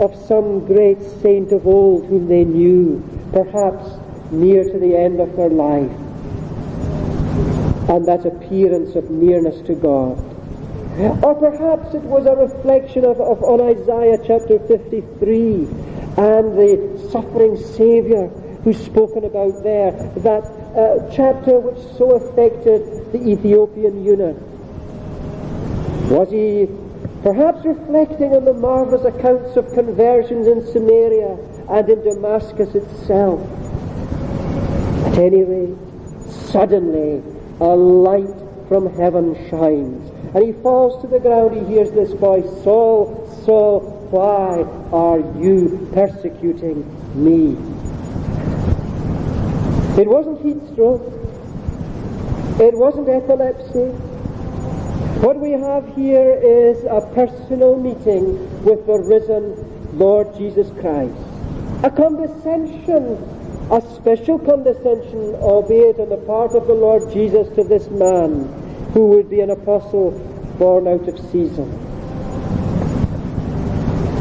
of 0.00 0.16
some 0.26 0.66
great 0.66 1.00
saint 1.22 1.52
of 1.52 1.66
old 1.66 2.06
whom 2.06 2.26
they 2.26 2.44
knew, 2.44 3.02
perhaps 3.32 3.86
near 4.32 4.64
to 4.64 4.78
the 4.78 4.96
end 4.96 5.20
of 5.20 5.36
their 5.36 5.50
life. 5.50 6.01
And 7.88 8.06
that 8.06 8.24
appearance 8.24 8.94
of 8.94 9.10
nearness 9.10 9.60
to 9.66 9.74
God. 9.74 10.18
Or 11.24 11.34
perhaps 11.34 11.94
it 11.94 12.02
was 12.02 12.26
a 12.26 12.36
reflection 12.36 13.04
of, 13.04 13.18
of 13.20 13.42
on 13.42 13.60
Isaiah 13.62 14.18
chapter 14.26 14.58
53 14.58 15.54
and 16.18 16.58
the 16.58 17.08
suffering 17.10 17.56
Saviour 17.56 18.28
who's 18.62 18.78
spoken 18.78 19.24
about 19.24 19.62
there, 19.62 19.90
that 20.18 20.44
uh, 20.76 21.10
chapter 21.10 21.58
which 21.58 21.82
so 21.96 22.12
affected 22.12 23.10
the 23.12 23.18
Ethiopian 23.26 24.04
eunuch. 24.04 24.36
Was 26.10 26.30
he 26.30 26.68
perhaps 27.22 27.64
reflecting 27.64 28.34
on 28.36 28.44
the 28.44 28.52
marvellous 28.52 29.04
accounts 29.04 29.56
of 29.56 29.72
conversions 29.72 30.46
in 30.46 30.64
Samaria 30.66 31.38
and 31.70 31.88
in 31.88 32.04
Damascus 32.04 32.74
itself? 32.74 33.40
At 35.06 35.18
any 35.18 35.42
rate, 35.42 35.76
suddenly 36.28 37.22
a 37.60 37.74
light 37.76 38.34
from 38.68 38.92
heaven 38.94 39.34
shines, 39.48 40.10
and 40.34 40.44
he 40.44 40.52
falls 40.62 41.00
to 41.02 41.08
the 41.08 41.18
ground. 41.18 41.54
He 41.56 41.74
hears 41.74 41.90
this 41.92 42.12
voice, 42.12 42.48
Saul, 42.62 43.28
Saul, 43.44 43.80
why 44.10 44.62
are 44.92 45.20
you 45.40 45.88
persecuting 45.92 46.84
me? 47.14 47.56
It 50.00 50.08
wasn't 50.08 50.40
heat 50.42 50.56
stroke. 50.72 51.02
It 52.60 52.74
wasn't 52.74 53.08
epilepsy. 53.08 53.90
What 55.20 55.38
we 55.38 55.52
have 55.52 55.94
here 55.94 56.32
is 56.32 56.82
a 56.84 57.00
personal 57.14 57.76
meeting 57.76 58.64
with 58.64 58.86
the 58.86 58.98
risen 58.98 59.98
Lord 59.98 60.34
Jesus 60.36 60.70
Christ. 60.80 61.14
A 61.84 61.90
condescension, 61.90 63.16
a 63.72 63.80
special 63.94 64.38
condescension, 64.38 65.34
albeit 65.36 65.98
on 65.98 66.10
the 66.10 66.18
part 66.18 66.52
of 66.54 66.66
the 66.66 66.74
Lord 66.74 67.10
Jesus 67.10 67.48
to 67.56 67.64
this 67.64 67.88
man 67.88 68.44
who 68.92 69.06
would 69.06 69.30
be 69.30 69.40
an 69.40 69.48
apostle 69.48 70.10
born 70.58 70.86
out 70.86 71.08
of 71.08 71.18
season. 71.30 71.72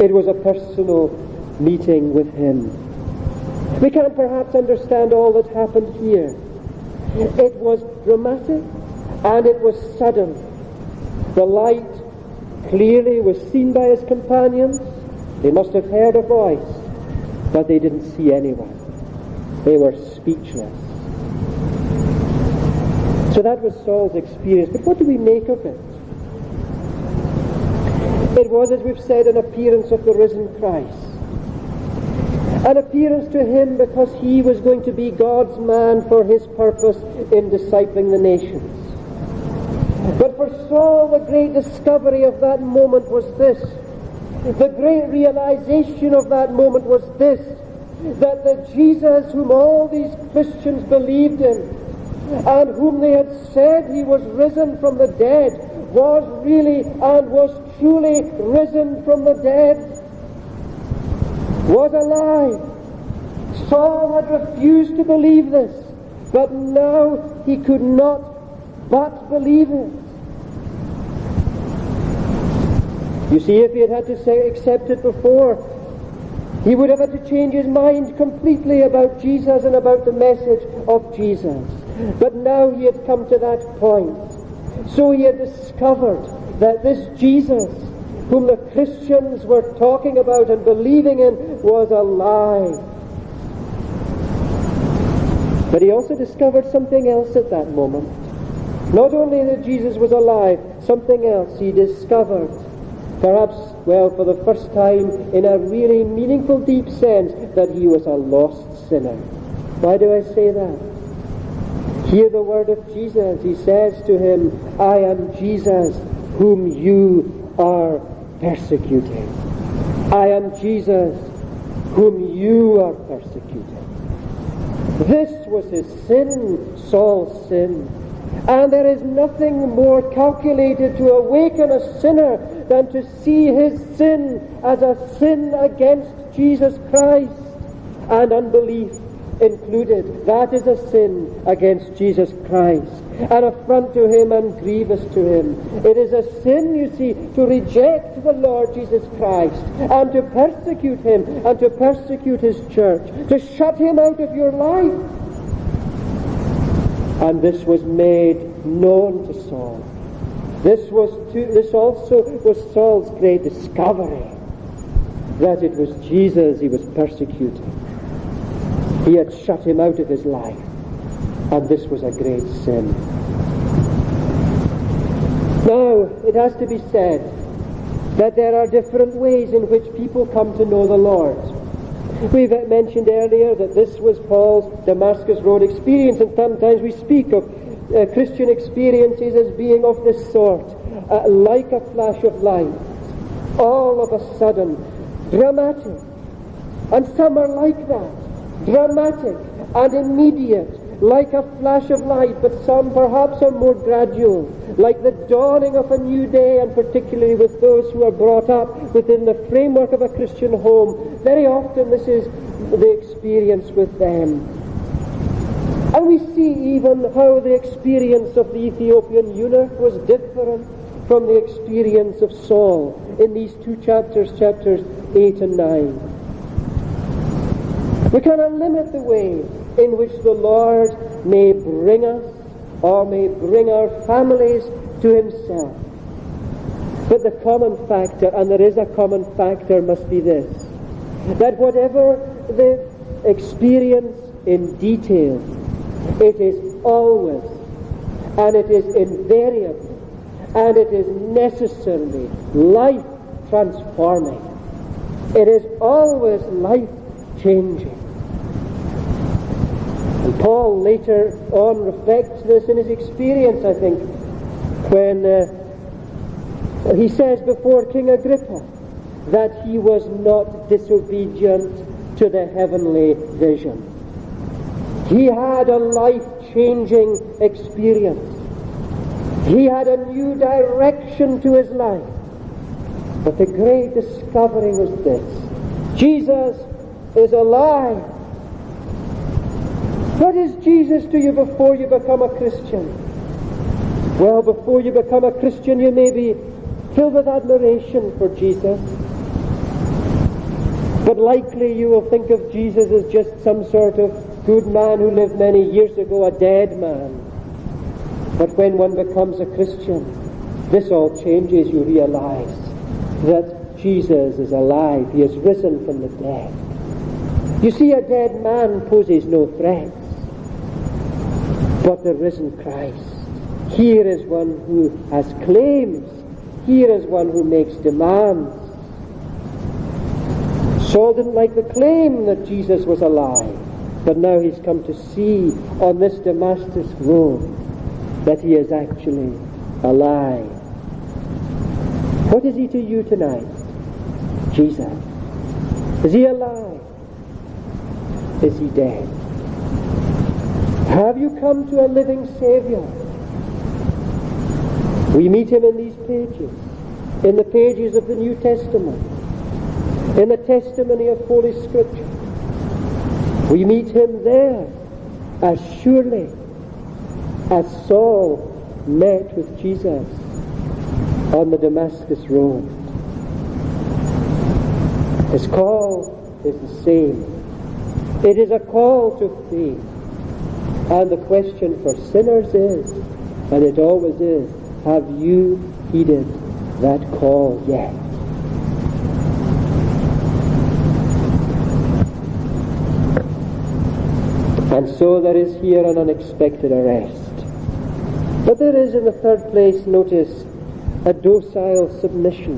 It 0.01 0.09
was 0.09 0.27
a 0.27 0.33
personal 0.33 1.09
meeting 1.59 2.13
with 2.13 2.33
him. 2.33 2.71
We 3.81 3.89
can't 3.89 4.15
perhaps 4.15 4.55
understand 4.55 5.11
all 5.11 5.33
that 5.33 5.53
happened 5.53 5.99
here. 5.99 6.33
It 7.37 7.53
was 7.55 7.81
dramatic 8.05 8.63
and 9.25 9.45
it 9.45 9.59
was 9.59 9.75
sudden. 9.99 10.33
The 11.35 11.43
light 11.43 11.91
clearly 12.69 13.19
was 13.19 13.37
seen 13.51 13.73
by 13.73 13.87
his 13.87 14.03
companions. 14.05 14.79
They 15.41 15.51
must 15.51 15.73
have 15.73 15.89
heard 15.89 16.15
a 16.15 16.21
voice, 16.21 16.73
but 17.51 17.67
they 17.67 17.79
didn't 17.79 18.09
see 18.15 18.33
anyone. 18.33 18.80
They 19.63 19.77
were 19.77 19.95
speechless. 20.15 20.73
So 23.35 23.41
that 23.41 23.61
was 23.61 23.73
Saul's 23.85 24.15
experience. 24.15 24.71
But 24.73 24.83
what 24.85 24.97
do 24.97 25.05
we 25.05 25.17
make 25.17 25.47
of 25.47 25.65
it? 25.65 25.79
It 28.37 28.49
was, 28.49 28.71
as 28.71 28.81
we've 28.81 28.99
said, 28.99 29.27
an 29.27 29.37
appearance 29.37 29.91
of 29.91 30.03
the 30.03 30.13
risen 30.13 30.47
Christ. 30.59 30.97
An 32.65 32.77
appearance 32.77 33.31
to 33.33 33.45
him 33.45 33.77
because 33.77 34.13
he 34.21 34.41
was 34.41 34.59
going 34.61 34.83
to 34.83 34.91
be 34.91 35.11
God's 35.11 35.57
man 35.59 36.07
for 36.09 36.23
his 36.23 36.45
purpose 36.57 36.97
in 37.31 37.49
discipling 37.49 38.11
the 38.11 38.17
nations. 38.17 38.81
But 40.19 40.35
for 40.35 40.49
Saul, 40.67 41.07
the 41.09 41.25
great 41.25 41.53
discovery 41.53 42.23
of 42.23 42.39
that 42.41 42.61
moment 42.61 43.09
was 43.09 43.25
this. 43.37 43.59
The 44.57 44.69
great 44.69 45.07
realization 45.07 46.13
of 46.15 46.29
that 46.29 46.53
moment 46.53 46.85
was 46.85 47.03
this. 47.17 47.39
That 48.01 48.43
the 48.43 48.67
Jesus 48.73 49.31
whom 49.31 49.51
all 49.51 49.87
these 49.87 50.11
Christians 50.31 50.83
believed 50.89 51.41
in 51.41 51.81
and 52.31 52.69
whom 52.75 52.99
they 52.99 53.11
had 53.11 53.31
said 53.53 53.93
he 53.93 54.03
was 54.03 54.21
risen 54.23 54.79
from 54.79 54.97
the 54.97 55.07
dead 55.07 55.53
was 55.91 56.23
really 56.45 56.81
and 56.81 57.29
was 57.29 57.51
truly 57.77 58.23
risen 58.39 59.03
from 59.03 59.23
the 59.25 59.33
dead 59.43 59.77
was 61.67 61.93
alive. 61.93 62.59
Saul 63.69 64.13
had 64.13 64.31
refused 64.31 64.95
to 64.95 65.03
believe 65.03 65.51
this, 65.51 65.85
but 66.31 66.51
now 66.51 67.43
he 67.45 67.57
could 67.57 67.81
not 67.81 68.21
but 68.89 69.29
believe 69.29 69.69
it. 69.69 69.91
You 73.31 73.39
see, 73.39 73.59
if 73.59 73.73
he 73.73 73.79
had 73.81 73.91
had 73.91 74.07
to 74.07 74.21
say, 74.23 74.49
accept 74.49 74.89
it 74.89 75.01
before, 75.01 75.55
he 76.63 76.75
would 76.75 76.89
have 76.89 76.99
had 76.99 77.11
to 77.11 77.29
change 77.29 77.53
his 77.53 77.65
mind 77.65 78.15
completely 78.17 78.81
about 78.81 79.19
Jesus 79.19 79.63
and 79.63 79.75
about 79.75 80.05
the 80.05 80.11
message 80.11 80.63
of 80.87 81.15
Jesus. 81.15 81.67
But 82.19 82.35
now 82.35 82.69
he 82.69 82.85
had 82.85 83.03
come 83.05 83.27
to 83.29 83.37
that 83.39 83.59
point. 83.79 84.15
So 84.89 85.11
he 85.11 85.23
had 85.23 85.39
discovered 85.39 86.23
that 86.59 86.83
this 86.83 87.19
Jesus, 87.19 87.71
whom 88.29 88.45
the 88.45 88.57
Christians 88.73 89.43
were 89.43 89.73
talking 89.79 90.19
about 90.19 90.51
and 90.51 90.63
believing 90.63 91.19
in, 91.19 91.61
was 91.63 91.89
alive. 91.89 92.79
But 95.71 95.81
he 95.81 95.91
also 95.91 96.15
discovered 96.15 96.69
something 96.71 97.09
else 97.09 97.35
at 97.35 97.49
that 97.49 97.71
moment. 97.71 98.07
Not 98.93 99.13
only 99.13 99.43
that 99.45 99.63
Jesus 99.63 99.95
was 99.97 100.11
alive, 100.11 100.59
something 100.85 101.25
else 101.25 101.57
he 101.59 101.71
discovered. 101.71 102.51
Perhaps, 103.21 103.55
well, 103.85 104.09
for 104.09 104.25
the 104.25 104.43
first 104.43 104.73
time 104.73 105.11
in 105.31 105.45
a 105.45 105.57
really 105.57 106.03
meaningful, 106.03 106.59
deep 106.59 106.89
sense, 106.89 107.31
that 107.55 107.69
he 107.69 107.85
was 107.85 108.07
a 108.07 108.09
lost 108.09 108.89
sinner. 108.89 109.15
Why 109.81 109.97
do 109.97 110.11
I 110.11 110.23
say 110.33 110.49
that? 110.49 112.07
Hear 112.09 112.29
the 112.29 112.41
word 112.41 112.69
of 112.69 112.83
Jesus. 112.93 113.41
He 113.43 113.53
says 113.53 114.03
to 114.07 114.17
him, 114.17 114.51
I 114.81 114.97
am 114.97 115.37
Jesus 115.37 115.95
whom 116.37 116.65
you 116.65 117.53
are 117.59 117.99
persecuting. 118.39 119.29
I 120.11 120.27
am 120.27 120.59
Jesus 120.59 121.15
whom 121.93 122.35
you 122.35 122.81
are 122.81 122.93
persecuting. 122.93 123.77
This 125.07 125.47
was 125.47 125.65
his 125.69 125.85
sin, 126.07 126.75
Saul's 126.89 127.47
sin. 127.49 127.87
And 128.47 128.73
there 128.73 128.87
is 128.87 129.03
nothing 129.03 129.69
more 129.69 130.01
calculated 130.13 130.97
to 130.97 131.11
awaken 131.11 131.71
a 131.71 131.99
sinner 132.01 132.60
than 132.71 132.89
to 132.89 133.03
see 133.21 133.47
his 133.47 133.73
sin 133.97 134.39
as 134.63 134.81
a 134.81 134.95
sin 135.19 135.53
against 135.53 136.09
Jesus 136.33 136.79
Christ 136.89 137.43
and 138.09 138.31
unbelief 138.31 138.93
included. 139.41 140.25
That 140.25 140.53
is 140.53 140.65
a 140.67 140.77
sin 140.89 141.43
against 141.45 141.97
Jesus 141.97 142.31
Christ, 142.47 142.87
an 143.29 143.43
affront 143.43 143.93
to 143.93 144.07
him 144.07 144.31
and 144.31 144.57
grievous 144.59 145.01
to 145.13 145.19
him. 145.19 145.59
It 145.85 145.97
is 145.97 146.13
a 146.13 146.23
sin, 146.43 146.73
you 146.75 146.89
see, 146.95 147.13
to 147.35 147.45
reject 147.45 148.23
the 148.23 148.31
Lord 148.31 148.73
Jesus 148.73 149.03
Christ 149.17 149.61
and 149.91 150.13
to 150.13 150.21
persecute 150.21 150.99
him 150.99 151.45
and 151.45 151.59
to 151.59 151.69
persecute 151.71 152.39
his 152.39 152.55
church, 152.73 153.05
to 153.27 153.37
shut 153.37 153.77
him 153.77 153.99
out 153.99 154.21
of 154.21 154.33
your 154.33 154.53
life. 154.53 154.95
And 157.21 157.41
this 157.41 157.63
was 157.63 157.83
made 157.83 158.65
known 158.65 159.27
to 159.27 159.33
Saul. 159.49 159.90
This 160.63 160.91
was 160.91 161.09
to, 161.33 161.45
this 161.47 161.73
also 161.73 162.21
was 162.21 162.71
Saul's 162.71 163.09
great 163.19 163.43
discovery 163.43 164.29
that 165.39 165.63
it 165.63 165.71
was 165.71 165.89
Jesus 166.07 166.59
he 166.59 166.67
was 166.67 166.85
persecuting. 166.93 167.65
He 169.05 169.15
had 169.15 169.33
shut 169.33 169.65
him 169.65 169.79
out 169.79 169.97
of 169.97 170.07
his 170.07 170.23
life, 170.23 170.59
and 171.51 171.67
this 171.67 171.87
was 171.87 172.03
a 172.03 172.11
great 172.11 172.43
sin. 172.63 172.91
Now, 175.65 176.03
it 176.27 176.35
has 176.35 176.55
to 176.57 176.67
be 176.67 176.77
said 176.91 177.21
that 178.17 178.35
there 178.35 178.55
are 178.55 178.67
different 178.67 179.15
ways 179.15 179.53
in 179.53 179.67
which 179.67 179.83
people 179.95 180.27
come 180.27 180.55
to 180.59 180.65
know 180.65 180.85
the 180.85 180.97
Lord. 180.97 181.37
We've 182.31 182.51
mentioned 182.67 183.09
earlier 183.09 183.55
that 183.55 183.73
this 183.73 183.97
was 183.97 184.19
Paul's 184.27 184.85
Damascus 184.85 185.39
Road 185.41 185.63
experience, 185.63 186.21
and 186.21 186.35
sometimes 186.35 186.81
we 186.81 186.91
speak 186.91 187.31
of 187.31 187.49
uh, 187.95 188.05
Christian 188.13 188.49
experiences 188.49 189.35
as 189.35 189.51
being 189.57 189.83
of 189.85 190.03
this 190.03 190.31
sort, 190.31 190.65
uh, 191.09 191.27
like 191.27 191.71
a 191.71 191.81
flash 191.91 192.23
of 192.23 192.41
light, 192.41 192.73
all 193.59 194.01
of 194.01 194.11
a 194.13 194.37
sudden, 194.37 194.75
dramatic. 195.29 195.97
And 196.91 197.07
some 197.15 197.37
are 197.37 197.47
like 197.47 197.87
that, 197.87 198.65
dramatic 198.65 199.37
and 199.75 199.93
immediate, 199.93 201.01
like 201.01 201.33
a 201.33 201.43
flash 201.59 201.89
of 201.89 202.01
light, 202.01 202.41
but 202.41 202.53
some 202.65 202.93
perhaps 202.93 203.41
are 203.41 203.51
more 203.51 203.73
gradual, 203.73 204.43
like 204.77 205.01
the 205.01 205.11
dawning 205.27 205.75
of 205.75 205.91
a 205.91 205.97
new 205.97 206.27
day, 206.27 206.59
and 206.59 206.73
particularly 206.75 207.35
with 207.35 207.59
those 207.59 207.91
who 207.91 208.03
are 208.03 208.11
brought 208.11 208.49
up 208.49 208.93
within 208.93 209.25
the 209.25 209.33
framework 209.49 209.93
of 209.93 210.01
a 210.01 210.09
Christian 210.09 210.53
home. 210.61 211.17
Very 211.23 211.45
often 211.45 211.89
this 211.89 212.07
is 212.07 212.25
the 212.71 212.91
experience 212.91 213.71
with 213.71 213.97
them. 213.97 214.60
And 215.93 216.07
we 216.07 216.19
see 216.35 216.75
even 216.75 217.11
how 217.13 217.39
the 217.41 217.53
experience 217.53 218.37
of 218.37 218.53
the 218.53 218.59
Ethiopian 218.59 219.35
eunuch 219.35 219.77
was 219.79 219.97
different 220.07 220.65
from 221.07 221.27
the 221.27 221.35
experience 221.35 222.21
of 222.21 222.31
Saul 222.31 222.95
in 223.19 223.33
these 223.33 223.53
two 223.65 223.75
chapters, 223.83 224.31
chapters 224.39 224.79
8 225.15 225.41
and 225.41 225.57
9. 225.57 228.11
We 228.11 228.21
cannot 228.21 228.53
limit 228.53 228.93
the 228.93 229.01
way 229.01 229.43
in 229.83 229.97
which 229.97 230.13
the 230.23 230.31
Lord 230.31 230.95
may 231.25 231.51
bring 231.51 232.05
us 232.05 232.23
or 232.81 233.05
may 233.05 233.27
bring 233.27 233.69
our 233.69 233.89
families 234.05 234.63
to 235.01 235.09
Himself. 235.09 235.75
But 237.09 237.23
the 237.23 237.31
common 237.43 237.75
factor, 237.87 238.29
and 238.33 238.49
there 238.49 238.61
is 238.61 238.77
a 238.77 238.85
common 238.85 239.25
factor, 239.35 239.81
must 239.81 240.09
be 240.09 240.21
this 240.21 240.67
that 241.37 241.55
whatever 241.57 242.15
the 242.47 242.79
experience 243.29 244.17
in 244.45 244.75
detail, 244.77 245.39
it 246.21 246.39
is 246.39 246.75
always 246.83 247.43
and 248.37 248.55
it 248.55 248.69
is 248.71 248.85
invariably 248.95 249.95
and 250.55 250.77
it 250.77 250.91
is 250.91 251.07
necessarily 251.07 252.27
life 252.53 253.05
transforming. 253.49 254.39
It 255.35 255.47
is 255.47 255.65
always 255.79 256.41
life 256.43 256.89
changing. 257.41 257.97
And 260.23 260.39
Paul 260.39 260.81
later 260.81 261.37
on 261.51 261.83
reflects 261.83 262.41
this 262.43 262.67
in 262.69 262.77
his 262.77 262.87
experience, 262.87 263.63
I 263.63 263.73
think, 263.73 263.99
when 264.91 265.25
uh, 265.25 266.95
he 266.95 267.07
says 267.07 267.41
before 267.41 267.85
King 267.85 268.09
Agrippa 268.09 268.65
that 269.27 269.65
he 269.65 269.77
was 269.77 270.07
not 270.19 270.67
disobedient 270.67 272.17
to 272.17 272.29
the 272.29 272.47
heavenly 272.47 273.13
vision. 273.37 274.00
He 275.11 275.25
had 275.25 275.67
a 275.67 275.77
life 275.77 276.23
changing 276.53 277.35
experience. 277.41 278.37
He 279.45 279.65
had 279.65 279.89
a 279.89 279.97
new 280.05 280.35
direction 280.35 281.41
to 281.41 281.53
his 281.55 281.69
life. 281.71 282.07
But 283.25 283.37
the 283.37 283.45
great 283.45 283.93
discovery 283.93 284.71
was 284.71 284.89
this 285.03 285.99
Jesus 285.99 286.55
is 287.17 287.33
alive. 287.33 287.97
What 290.21 290.37
is 290.37 290.55
Jesus 290.63 291.03
to 291.11 291.19
you 291.19 291.33
before 291.33 291.75
you 291.75 291.87
become 291.87 292.21
a 292.21 292.29
Christian? 292.29 292.87
Well, 294.17 294.41
before 294.41 294.79
you 294.79 294.93
become 294.93 295.25
a 295.25 295.33
Christian, 295.33 295.81
you 295.81 295.91
may 295.91 296.11
be 296.11 296.35
filled 296.95 297.15
with 297.15 297.27
admiration 297.27 298.17
for 298.17 298.33
Jesus. 298.33 298.79
But 301.05 301.17
likely 301.17 301.77
you 301.77 301.89
will 301.89 302.09
think 302.09 302.29
of 302.29 302.49
Jesus 302.49 302.89
as 302.91 303.11
just 303.11 303.43
some 303.43 303.69
sort 303.69 303.99
of 303.99 304.30
good 304.45 304.67
man 304.67 304.99
who 304.99 305.11
lived 305.11 305.35
many 305.37 305.71
years 305.71 305.97
ago, 305.97 306.25
a 306.25 306.31
dead 306.31 306.77
man. 306.77 307.17
But 308.37 308.57
when 308.57 308.77
one 308.77 308.95
becomes 308.95 309.39
a 309.39 309.45
Christian, 309.45 310.01
this 310.71 310.89
all 310.89 311.21
changes. 311.23 311.69
You 311.69 311.83
realize 311.83 312.55
that 313.23 313.77
Jesus 313.77 314.39
is 314.39 314.51
alive. 314.51 315.11
He 315.13 315.21
has 315.21 315.35
risen 315.37 315.85
from 315.85 316.01
the 316.01 316.09
dead. 316.21 317.63
You 317.63 317.71
see, 317.71 317.91
a 317.91 318.01
dead 318.01 318.41
man 318.41 318.81
poses 318.81 319.25
no 319.25 319.47
threat 319.57 319.91
but 321.83 322.03
the 322.03 322.13
risen 322.13 322.55
Christ. 322.61 323.75
Here 323.75 324.07
is 324.07 324.23
one 324.23 324.59
who 324.67 324.89
has 325.09 325.33
claims. 325.45 326.07
Here 326.65 326.91
is 326.91 327.05
one 327.05 327.29
who 327.29 327.43
makes 327.43 327.73
demands. 327.75 328.55
Saul 330.91 331.13
didn't 331.13 331.33
like 331.33 331.55
the 331.55 331.63
claim 331.63 332.25
that 332.25 332.45
Jesus 332.45 332.85
was 332.85 333.01
alive, 333.01 333.57
but 334.03 334.17
now 334.17 334.39
he's 334.39 334.57
come 334.65 334.83
to 334.83 334.93
see 334.93 335.51
oh, 335.79 335.89
on 335.89 335.99
this 335.99 336.15
Damascus 336.19 336.87
road 336.99 337.41
that 338.25 338.39
he 338.41 338.55
is 338.55 338.71
actually 338.71 339.37
alive. 339.83 340.45
What 342.31 342.45
is 342.45 342.55
he 342.55 342.67
to 342.69 342.81
you 342.81 343.03
tonight? 343.03 343.45
Jesus. 344.53 344.91
Is 346.03 346.13
he 346.13 346.25
alive? 346.25 346.81
Is 348.43 348.57
he 348.57 348.67
dead? 348.69 349.07
Have 350.87 351.17
you 351.17 351.37
come 351.39 351.69
to 351.69 351.85
a 351.85 351.87
living 351.87 352.25
Savior? 352.39 352.81
We 355.15 355.29
meet 355.29 355.49
him 355.49 355.63
in 355.63 355.77
these 355.77 355.95
pages, 356.07 356.51
in 357.23 357.35
the 357.35 357.43
pages 357.43 357.95
of 357.95 358.07
the 358.07 358.15
New 358.15 358.35
Testament, 358.35 358.97
in 360.17 360.29
the 360.29 360.37
testimony 360.37 361.07
of 361.07 361.19
Holy 361.27 361.53
Scripture. 361.67 362.20
We 363.51 363.65
meet 363.65 363.87
him 363.87 364.23
there 364.23 364.65
as 365.41 365.59
surely 365.81 366.29
as 367.49 367.69
Saul 367.85 368.47
met 368.87 369.35
with 369.35 369.59
Jesus 369.61 370.07
on 371.33 371.51
the 371.51 371.57
Damascus 371.57 372.19
Road. 372.29 372.63
His 375.31 375.47
call 375.47 376.41
is 376.45 376.57
the 376.61 376.83
same. 376.83 377.23
It 378.23 378.37
is 378.37 378.51
a 378.51 378.59
call 378.59 379.19
to 379.19 379.27
faith. 379.49 380.89
And 380.89 381.11
the 381.11 381.17
question 381.17 381.77
for 381.83 381.93
sinners 381.93 382.55
is, 382.55 382.89
and 383.51 383.65
it 383.65 383.77
always 383.77 384.21
is, 384.21 384.49
have 384.85 385.09
you 385.19 385.57
heeded 385.91 386.25
that 386.79 387.01
call 387.19 387.61
yet? 387.67 388.10
And 394.71 394.89
so 394.89 395.21
there 395.21 395.35
is 395.35 395.61
here 395.61 395.83
an 395.85 395.97
unexpected 395.97 396.71
arrest. 396.71 397.35
But 398.45 398.57
there 398.57 398.75
is 398.75 398.93
in 398.93 399.05
the 399.05 399.11
third 399.11 399.51
place, 399.51 399.85
notice, 399.85 400.45
a 401.05 401.13
docile 401.13 401.89
submission. 401.99 402.57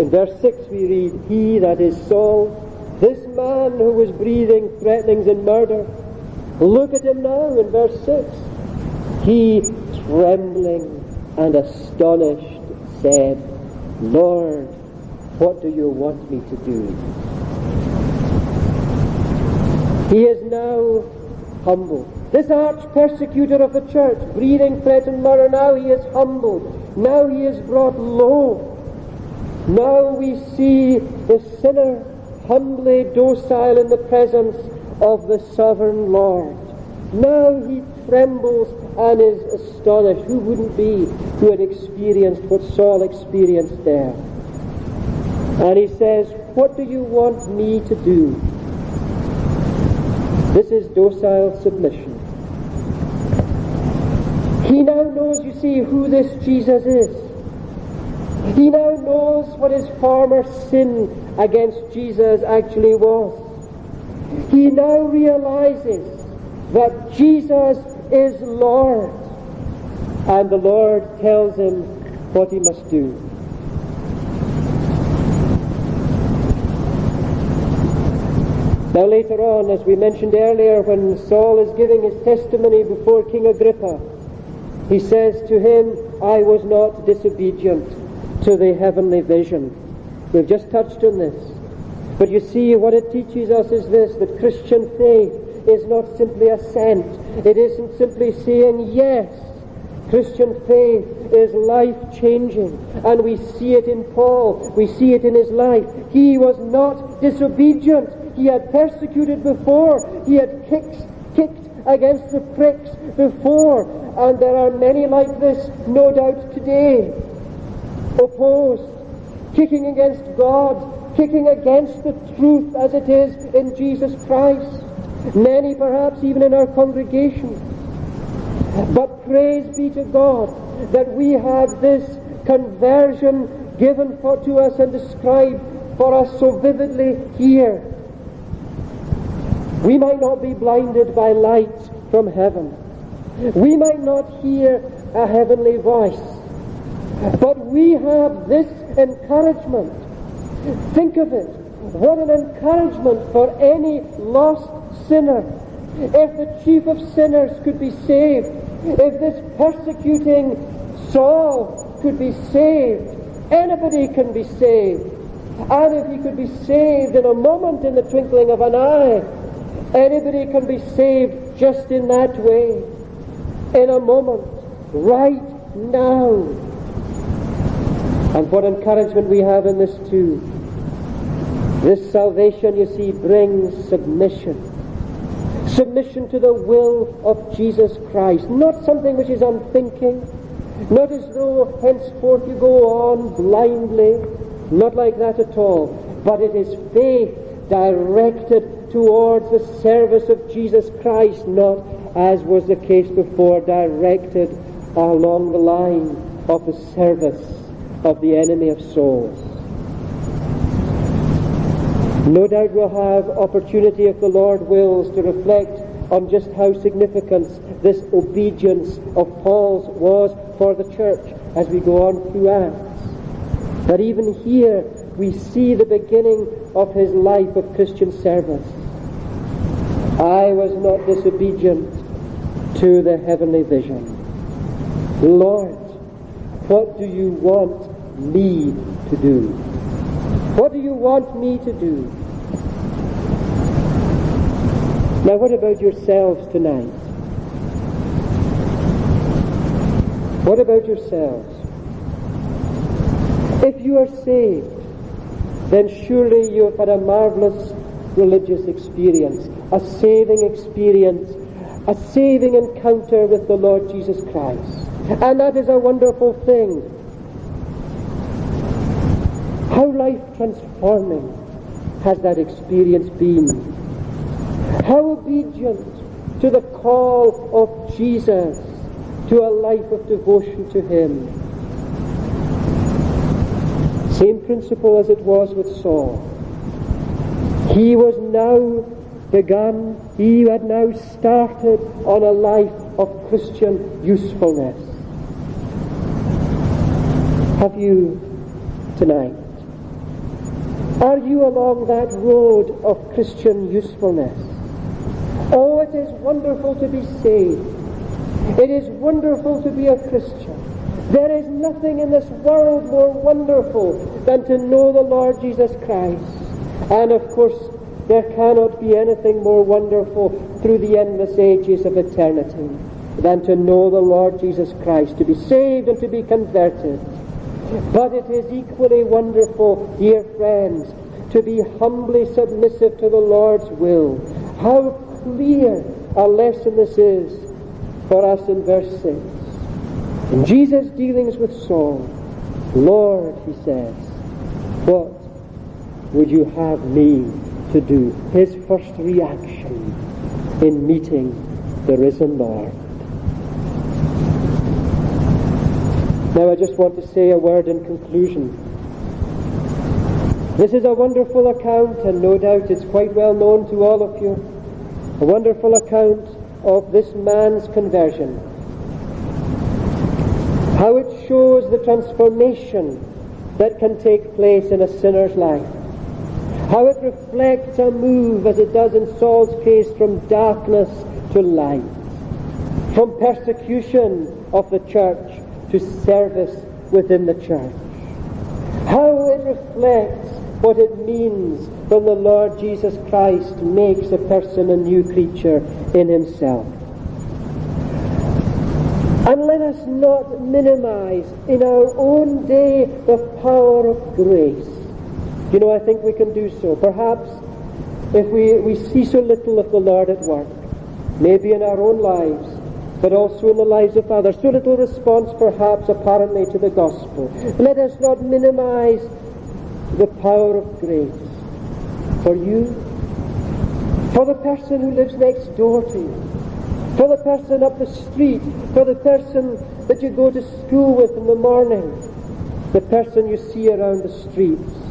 In 0.00 0.10
verse 0.10 0.40
6 0.40 0.56
we 0.70 0.86
read, 0.86 1.20
He, 1.28 1.58
that 1.58 1.80
is 1.80 1.96
Saul, 2.06 2.62
this 3.00 3.18
man 3.36 3.72
who 3.72 3.92
was 3.92 4.10
breathing 4.12 4.68
threatenings 4.80 5.26
and 5.26 5.44
murder, 5.44 5.86
Look 6.60 6.94
at 6.94 7.04
him 7.04 7.20
now 7.20 7.58
in 7.58 7.68
verse 7.68 7.94
6. 8.06 9.26
He, 9.26 9.60
trembling 10.06 11.04
and 11.36 11.54
astonished, 11.54 12.62
said, 13.02 13.36
Lord, 14.00 14.66
what 15.38 15.60
do 15.60 15.68
you 15.68 15.88
want 15.88 16.30
me 16.30 16.40
to 16.48 16.56
do? 16.64 17.45
He 20.08 20.22
is 20.22 20.40
now 20.44 21.04
humble. 21.64 22.04
This 22.30 22.48
arch 22.48 22.80
persecutor 22.94 23.56
of 23.56 23.72
the 23.72 23.80
church, 23.92 24.18
breathing 24.34 24.80
threat 24.82 25.08
and 25.08 25.20
murder, 25.20 25.48
now 25.48 25.74
he 25.74 25.90
is 25.90 26.04
humbled. 26.12 26.96
Now 26.96 27.26
he 27.26 27.44
is 27.44 27.60
brought 27.66 27.98
low. 27.98 28.72
Now 29.66 30.14
we 30.14 30.38
see 30.56 30.98
the 30.98 31.40
sinner 31.60 32.04
humbly 32.46 33.04
docile 33.14 33.78
in 33.78 33.88
the 33.88 33.96
presence 33.96 34.56
of 35.00 35.26
the 35.26 35.40
sovereign 35.54 36.12
Lord. 36.12 36.56
Now 37.12 37.60
he 37.66 37.82
trembles 38.06 38.68
and 38.96 39.20
is 39.20 39.42
astonished. 39.60 40.22
Who 40.26 40.38
wouldn't 40.38 40.76
be 40.76 41.06
who 41.40 41.50
had 41.50 41.60
experienced 41.60 42.42
what 42.42 42.62
Saul 42.62 43.02
experienced 43.02 43.84
there? 43.84 44.14
And 45.66 45.76
he 45.76 45.88
says, 45.88 46.28
What 46.54 46.76
do 46.76 46.84
you 46.84 47.02
want 47.02 47.52
me 47.52 47.80
to 47.88 47.94
do? 47.96 48.40
This 50.56 50.70
is 50.70 50.86
docile 50.94 51.60
submission. 51.62 52.12
He 54.64 54.82
now 54.82 55.02
knows, 55.02 55.44
you 55.44 55.52
see, 55.60 55.78
who 55.80 56.08
this 56.08 56.32
Jesus 56.44 56.84
is. 56.86 57.14
He 58.56 58.70
now 58.70 58.90
knows 58.90 59.56
what 59.58 59.70
his 59.70 59.88
former 60.00 60.44
sin 60.70 61.10
against 61.38 61.92
Jesus 61.92 62.42
actually 62.42 62.94
was 62.94 63.46
he 64.50 64.70
now 64.70 65.00
realizes 65.00 66.24
that 66.72 67.12
Jesus 67.12 67.78
is 68.10 68.40
Lord. 68.40 69.12
And 70.26 70.50
the 70.50 70.56
Lord 70.56 71.04
tells 71.20 71.56
him 71.56 71.82
what 72.32 72.50
he 72.50 72.58
must 72.58 72.88
do. 72.90 73.14
Now 78.96 79.04
later 79.04 79.38
on, 79.42 79.70
as 79.70 79.84
we 79.84 79.94
mentioned 79.94 80.34
earlier, 80.34 80.80
when 80.80 81.18
Saul 81.28 81.58
is 81.58 81.70
giving 81.76 82.02
his 82.02 82.16
testimony 82.24 82.82
before 82.82 83.30
King 83.30 83.46
Agrippa, 83.46 84.00
he 84.88 84.98
says 84.98 85.46
to 85.50 85.60
him, 85.60 85.92
I 86.24 86.40
was 86.40 86.64
not 86.64 87.04
disobedient 87.04 87.86
to 88.44 88.56
the 88.56 88.72
heavenly 88.72 89.20
vision. 89.20 89.68
We've 90.32 90.48
just 90.48 90.70
touched 90.70 91.04
on 91.04 91.18
this. 91.18 91.36
But 92.18 92.30
you 92.30 92.40
see, 92.40 92.74
what 92.74 92.94
it 92.94 93.12
teaches 93.12 93.50
us 93.50 93.70
is 93.70 93.86
this, 93.90 94.16
that 94.16 94.38
Christian 94.38 94.88
faith 94.96 95.34
is 95.68 95.84
not 95.84 96.16
simply 96.16 96.48
assent. 96.48 97.04
It 97.44 97.58
isn't 97.58 97.98
simply 97.98 98.32
saying 98.32 98.92
yes. 98.94 99.28
Christian 100.08 100.58
faith 100.66 101.04
is 101.34 101.52
life 101.52 101.98
changing, 102.18 102.72
and 103.04 103.22
we 103.22 103.36
see 103.36 103.74
it 103.74 103.88
in 103.88 104.04
Paul. 104.14 104.72
We 104.74 104.86
see 104.86 105.12
it 105.12 105.26
in 105.26 105.34
his 105.34 105.50
life. 105.50 105.84
He 106.12 106.38
was 106.38 106.56
not 106.72 107.20
disobedient. 107.20 108.15
He 108.36 108.46
had 108.46 108.70
persecuted 108.70 109.42
before. 109.42 110.24
He 110.26 110.34
had 110.34 110.66
kicked, 110.68 110.96
kicked 111.34 111.66
against 111.86 112.30
the 112.32 112.40
pricks 112.54 112.90
before, 113.16 113.88
and 114.18 114.38
there 114.38 114.56
are 114.56 114.70
many 114.70 115.06
like 115.06 115.40
this, 115.40 115.68
no 115.86 116.12
doubt, 116.12 116.52
today. 116.52 117.12
Opposed, 118.18 118.92
kicking 119.54 119.86
against 119.86 120.24
God, 120.36 121.16
kicking 121.16 121.48
against 121.48 122.04
the 122.04 122.12
truth 122.36 122.74
as 122.76 122.92
it 122.92 123.08
is 123.08 123.46
in 123.54 123.74
Jesus 123.74 124.22
Christ. 124.26 124.84
Many 125.34 125.74
perhaps 125.74 126.22
even 126.22 126.42
in 126.42 126.52
our 126.52 126.66
congregation. 126.66 127.54
But 128.94 129.24
praise 129.24 129.66
be 129.76 129.90
to 129.90 130.04
God 130.04 130.50
that 130.92 131.10
we 131.10 131.32
have 131.32 131.80
this 131.80 132.18
conversion 132.44 133.74
given 133.78 134.18
for, 134.18 134.36
to 134.44 134.58
us 134.58 134.78
and 134.78 134.92
described 134.92 135.60
for 135.96 136.14
us 136.14 136.38
so 136.38 136.58
vividly 136.58 137.18
here. 137.38 137.82
We 139.86 139.98
might 139.98 140.20
not 140.20 140.42
be 140.42 140.52
blinded 140.52 141.14
by 141.14 141.30
light 141.30 141.70
from 142.10 142.26
heaven. 142.26 142.74
We 143.54 143.76
might 143.76 144.00
not 144.00 144.42
hear 144.42 144.82
a 145.14 145.28
heavenly 145.28 145.76
voice. 145.76 146.18
But 147.40 147.64
we 147.66 147.92
have 147.92 148.48
this 148.48 148.66
encouragement. 148.98 149.92
Think 150.92 151.16
of 151.18 151.32
it. 151.32 151.46
What 151.94 152.18
an 152.18 152.30
encouragement 152.30 153.30
for 153.30 153.56
any 153.60 154.00
lost 154.18 154.66
sinner. 155.06 155.44
If 156.00 156.36
the 156.36 156.60
chief 156.64 156.88
of 156.88 156.98
sinners 157.14 157.52
could 157.62 157.78
be 157.78 157.92
saved, 157.92 158.48
if 158.84 159.20
this 159.20 159.38
persecuting 159.56 160.56
Saul 161.12 161.96
could 162.02 162.18
be 162.18 162.32
saved, 162.50 163.08
anybody 163.52 164.08
can 164.08 164.32
be 164.32 164.42
saved. 164.42 165.12
And 165.70 165.94
if 165.94 166.10
he 166.10 166.18
could 166.18 166.36
be 166.36 166.48
saved 166.66 167.14
in 167.14 167.24
a 167.24 167.34
moment, 167.34 167.84
in 167.84 167.94
the 167.94 168.02
twinkling 168.02 168.50
of 168.50 168.60
an 168.60 168.74
eye, 168.74 169.45
anybody 169.94 170.50
can 170.50 170.66
be 170.66 170.78
saved 170.94 171.58
just 171.58 171.90
in 171.90 172.08
that 172.08 172.36
way, 172.38 172.82
in 173.74 173.90
a 173.90 174.00
moment, 174.00 174.42
right 174.92 175.76
now. 175.76 176.32
And 178.34 178.50
what 178.50 178.64
encouragement 178.64 179.28
we 179.28 179.38
have 179.38 179.66
in 179.66 179.78
this 179.78 179.94
too. 180.10 180.40
This 181.82 182.10
salvation, 182.10 182.76
you 182.76 182.86
see, 182.86 183.12
brings 183.12 183.88
submission. 183.88 184.72
Submission 185.68 186.28
to 186.30 186.38
the 186.38 186.52
will 186.52 187.14
of 187.24 187.56
Jesus 187.56 187.98
Christ, 188.10 188.48
not 188.48 188.84
something 188.84 189.16
which 189.16 189.28
is 189.28 189.42
unthinking, 189.42 190.20
not 190.90 191.12
as 191.12 191.24
though 191.34 191.78
henceforth 191.82 192.46
you 192.48 192.54
go 192.54 193.12
on 193.12 193.34
blindly, 193.34 194.20
not 194.70 194.94
like 194.94 195.18
that 195.18 195.38
at 195.38 195.56
all, 195.56 195.88
but 196.24 196.40
it 196.40 196.54
is 196.54 196.76
faith 196.92 197.34
directed 197.68 198.75
towards 198.96 199.50
the 199.50 199.82
service 199.82 200.26
of 200.30 200.50
Jesus 200.50 200.88
Christ, 201.02 201.46
not 201.46 201.84
as 202.16 202.40
was 202.40 202.66
the 202.66 202.76
case 202.76 203.06
before, 203.10 203.60
directed 203.60 204.48
along 204.96 205.52
the 205.52 205.58
line 205.58 206.16
of 206.48 206.64
the 206.64 206.72
service 206.94 207.44
of 208.04 208.22
the 208.22 208.34
enemy 208.34 208.70
of 208.70 208.80
souls. 208.80 209.38
No 212.26 212.48
doubt 212.48 212.70
we'll 212.70 212.88
have 212.88 213.28
opportunity, 213.36 214.06
if 214.06 214.18
the 214.20 214.28
Lord 214.28 214.62
wills, 214.62 215.14
to 215.14 215.20
reflect 215.20 215.78
on 216.10 216.30
just 216.30 216.50
how 216.52 216.72
significant 216.80 217.82
this 217.82 218.00
obedience 218.14 218.96
of 219.14 219.28
Paul's 219.42 219.88
was 219.88 220.32
for 220.56 220.74
the 220.74 220.90
church 220.96 221.34
as 221.54 221.68
we 221.68 221.80
go 221.80 222.08
on 222.08 222.32
through 222.32 222.48
Acts. 222.48 223.88
That 223.88 224.00
even 224.00 224.32
here 224.42 224.80
we 225.18 225.34
see 225.36 225.74
the 225.74 225.84
beginning 225.84 226.48
of 226.74 226.94
his 226.94 227.10
life 227.10 227.56
of 227.56 227.74
Christian 227.74 228.10
service. 228.22 228.66
I 230.18 230.52
was 230.52 230.72
not 230.76 231.04
disobedient 231.06 231.92
to 232.80 233.02
the 233.02 233.18
heavenly 233.18 233.62
vision. 233.62 234.16
Lord, 235.20 235.74
what 236.68 236.98
do 236.98 237.04
you 237.04 237.30
want 237.32 238.18
me 238.18 238.74
to 239.10 239.16
do? 239.16 239.48
What 240.56 240.72
do 240.72 240.78
you 240.78 240.94
want 240.94 241.38
me 241.38 241.58
to 241.58 241.72
do? 241.72 242.02
Now, 245.26 245.36
what 245.36 245.52
about 245.52 245.80
yourselves 245.80 246.50
tonight? 246.50 246.92
What 250.46 250.60
about 250.60 250.86
yourselves? 250.86 251.52
If 253.62 253.84
you 253.84 253.98
are 253.98 254.08
saved, 254.24 254.72
then 255.70 255.88
surely 255.88 256.54
you 256.54 256.64
have 256.66 256.78
had 256.78 256.88
a 256.88 256.98
marvelous 256.98 257.72
religious 258.16 258.66
experience, 258.66 259.48
a 259.72 259.80
saving 259.80 260.50
experience, 260.50 261.30
a 261.86 261.94
saving 261.94 262.54
encounter 262.54 263.26
with 263.26 263.46
the 263.48 263.54
Lord 263.54 263.88
Jesus 263.90 264.22
Christ. 264.30 264.88
And 265.22 265.40
that 265.40 265.56
is 265.56 265.68
a 265.68 265.78
wonderful 265.78 266.32
thing. 266.44 266.82
How 269.70 269.86
life 269.86 270.20
transforming 270.36 271.32
has 272.02 272.18
that 272.20 272.38
experience 272.38 273.08
been? 273.10 273.72
How 274.84 275.10
obedient 275.10 276.40
to 276.40 276.50
the 276.50 276.60
call 276.60 277.50
of 277.52 277.96
Jesus 277.96 278.58
to 279.28 279.42
a 279.42 279.50
life 279.50 279.90
of 279.90 280.06
devotion 280.06 280.70
to 280.70 280.80
Him. 280.80 281.26
Same 284.12 284.40
principle 284.40 284.98
as 284.98 285.10
it 285.10 285.18
was 285.18 285.52
with 285.52 285.66
Saul. 285.82 286.22
He 287.74 287.96
was 287.96 288.16
now 288.18 288.84
begun, 289.30 289.96
he 290.16 290.42
had 290.42 290.64
now 290.64 290.92
started 290.92 291.80
on 292.04 292.22
a 292.22 292.32
life 292.32 292.72
of 292.98 293.28
Christian 293.28 294.04
usefulness. 294.04 294.76
Have 297.58 297.78
you 297.78 298.20
tonight? 298.98 299.34
Are 301.02 301.18
you 301.18 301.44
along 301.44 301.86
that 301.88 302.10
road 302.12 302.70
of 302.84 303.12
Christian 303.14 303.70
usefulness? 303.70 304.36
Oh, 305.52 305.80
it 305.80 305.94
is 305.94 306.08
wonderful 306.20 306.74
to 306.76 306.88
be 306.88 307.04
saved. 307.22 307.66
It 308.58 308.70
is 308.70 308.88
wonderful 308.88 309.62
to 309.62 309.70
be 309.70 309.88
a 309.88 309.98
Christian. 310.08 310.56
There 311.12 311.30
is 311.30 311.46
nothing 311.46 312.00
in 312.00 312.10
this 312.10 312.24
world 312.26 312.84
more 312.84 313.12
wonderful 313.12 314.04
than 314.24 314.44
to 314.46 314.58
know 314.58 314.92
the 314.92 315.02
Lord 315.02 315.40
Jesus 315.40 315.72
Christ. 315.84 316.24
And 316.90 317.12
of 317.12 317.28
course, 317.28 317.75
there 318.08 318.22
cannot 318.34 318.80
be 318.80 318.96
anything 318.96 319.42
more 319.42 319.64
wonderful 319.64 320.30
through 320.62 320.78
the 320.78 320.98
endless 320.98 321.38
ages 321.38 321.84
of 321.84 321.96
eternity 321.96 322.68
than 323.18 323.44
to 323.44 323.56
know 323.56 323.90
the 323.90 324.00
Lord 324.00 324.38
Jesus 324.38 324.72
Christ, 324.82 325.18
to 325.18 325.24
be 325.24 325.34
saved 325.34 325.88
and 325.88 325.98
to 326.00 326.08
be 326.08 326.22
converted. 326.22 327.00
But 327.92 328.12
it 328.14 328.30
is 328.30 328.46
equally 328.52 329.02
wonderful, 329.02 329.96
dear 329.98 330.22
friends, 330.36 330.88
to 331.32 331.42
be 331.42 331.60
humbly 331.78 332.32
submissive 332.32 332.98
to 332.98 333.08
the 333.08 333.16
Lord's 333.16 333.68
will. 333.70 334.18
How 334.60 334.90
clear 335.22 335.84
a 336.14 336.28
lesson 336.28 336.76
this 336.76 336.96
is 336.98 337.52
for 338.08 338.24
us 338.24 338.46
in 338.48 338.62
verse 338.62 338.90
6. 339.02 339.18
In 340.32 340.44
Jesus' 340.44 340.86
dealings 340.90 341.36
with 341.36 341.52
Saul, 341.52 342.08
Lord, 342.74 343.34
he 343.46 343.54
says, 343.64 343.94
what 344.86 345.12
would 346.12 346.30
you 346.30 346.44
have 346.44 346.84
me 346.84 347.24
to 347.72 347.80
do? 347.80 348.10
His 348.32 348.54
first 348.66 348.92
reaction 348.98 349.94
in 350.62 350.86
meeting 350.86 351.32
the 351.86 351.96
risen 351.96 352.38
Lord. 352.38 352.72
Now 356.34 356.50
I 356.50 356.56
just 356.56 356.78
want 356.78 356.96
to 356.96 357.06
say 357.08 357.30
a 357.30 357.38
word 357.38 357.68
in 357.68 357.84
conclusion. 357.84 358.50
This 360.56 360.72
is 360.72 360.84
a 360.84 360.92
wonderful 360.94 361.48
account, 361.48 361.98
and 362.00 362.22
no 362.22 362.38
doubt 362.38 362.70
it's 362.70 362.84
quite 362.86 363.12
well 363.14 363.34
known 363.34 363.68
to 363.70 363.84
all 363.84 364.02
of 364.02 364.22
you. 364.22 364.32
A 365.20 365.24
wonderful 365.24 365.76
account 365.76 366.26
of 366.64 366.92
this 366.92 367.14
man's 367.14 367.68
conversion. 367.68 368.38
How 370.78 370.96
it 370.96 371.28
shows 371.28 371.70
the 371.70 371.78
transformation 371.84 373.00
that 373.58 373.78
can 373.78 373.98
take 374.02 374.34
place 374.34 374.66
in 374.66 374.82
a 374.82 374.88
sinner's 374.88 375.34
life. 375.36 375.75
How 376.70 376.86
it 376.88 376.96
reflects 377.00 377.78
a 377.78 377.90
move, 377.90 378.46
as 378.46 378.58
it 378.58 378.72
does 378.72 378.94
in 378.94 379.06
Saul's 379.18 379.62
case, 379.62 379.86
from 379.96 380.18
darkness 380.26 380.88
to 381.32 381.40
light. 381.40 381.82
From 382.94 383.16
persecution 383.20 384.46
of 384.52 384.68
the 384.70 384.80
church 384.80 385.40
to 385.70 385.78
service 385.78 386.64
within 386.90 387.26
the 387.26 387.34
church. 387.34 387.72
How 388.88 389.30
it 389.30 389.44
reflects 389.44 390.28
what 390.60 390.78
it 390.78 390.98
means 391.06 391.68
when 391.88 392.04
the 392.04 392.14
Lord 392.14 392.58
Jesus 392.58 392.96
Christ 393.10 393.56
makes 393.58 394.10
a 394.10 394.18
person 394.18 394.70
a 394.70 394.76
new 394.76 395.04
creature 395.04 395.58
in 395.94 396.08
himself. 396.08 396.66
And 399.28 399.42
let 399.42 399.60
us 399.60 399.86
not 399.86 400.40
minimize 400.40 401.26
in 401.48 401.62
our 401.62 401.96
own 401.96 402.46
day 402.46 402.86
the 403.06 403.18
power 403.42 403.88
of 403.88 404.16
grace. 404.16 404.75
You 405.52 405.60
know, 405.60 405.72
I 405.72 405.78
think 405.78 406.02
we 406.02 406.12
can 406.12 406.34
do 406.34 406.50
so. 406.60 406.74
Perhaps 406.76 407.30
if 408.14 408.26
we, 408.26 408.54
we 408.54 408.74
see 408.74 409.04
so 409.04 409.20
little 409.20 409.58
of 409.58 409.70
the 409.70 409.78
Lord 409.78 410.10
at 410.10 410.20
work, 410.20 410.48
maybe 411.20 411.52
in 411.52 411.62
our 411.62 411.80
own 411.80 412.00
lives, 412.00 412.48
but 413.00 413.12
also 413.12 413.50
in 413.50 413.56
the 413.56 413.64
lives 413.64 413.96
of 413.96 414.10
others, 414.10 414.36
so 414.40 414.50
little 414.50 414.76
response 414.76 415.30
perhaps 415.38 415.88
apparently 415.88 416.46
to 416.46 416.58
the 416.58 416.70
gospel. 416.70 417.28
Let 417.58 417.78
us 417.78 417.98
not 418.00 418.22
minimize 418.22 419.02
the 419.98 420.06
power 420.20 420.58
of 420.58 420.80
grace 420.80 421.14
for 422.22 422.34
you, 422.34 422.74
for 424.14 424.24
the 424.24 424.34
person 424.42 424.80
who 424.80 424.92
lives 424.92 425.14
next 425.14 425.56
door 425.56 425.82
to 425.82 425.98
you, 425.98 426.94
for 426.96 427.08
the 427.08 427.22
person 427.22 427.62
up 427.62 427.78
the 427.78 427.86
street, 427.86 428.42
for 428.72 428.84
the 428.84 428.94
person 428.96 429.58
that 429.86 430.02
you 430.02 430.10
go 430.10 430.30
to 430.30 430.42
school 430.66 430.96
with 430.96 431.16
in 431.16 431.26
the 431.26 431.34
morning, 431.34 431.90
the 432.72 432.80
person 432.80 433.28
you 433.28 433.36
see 433.36 433.70
around 433.70 434.02
the 434.02 434.08
streets. 434.08 434.85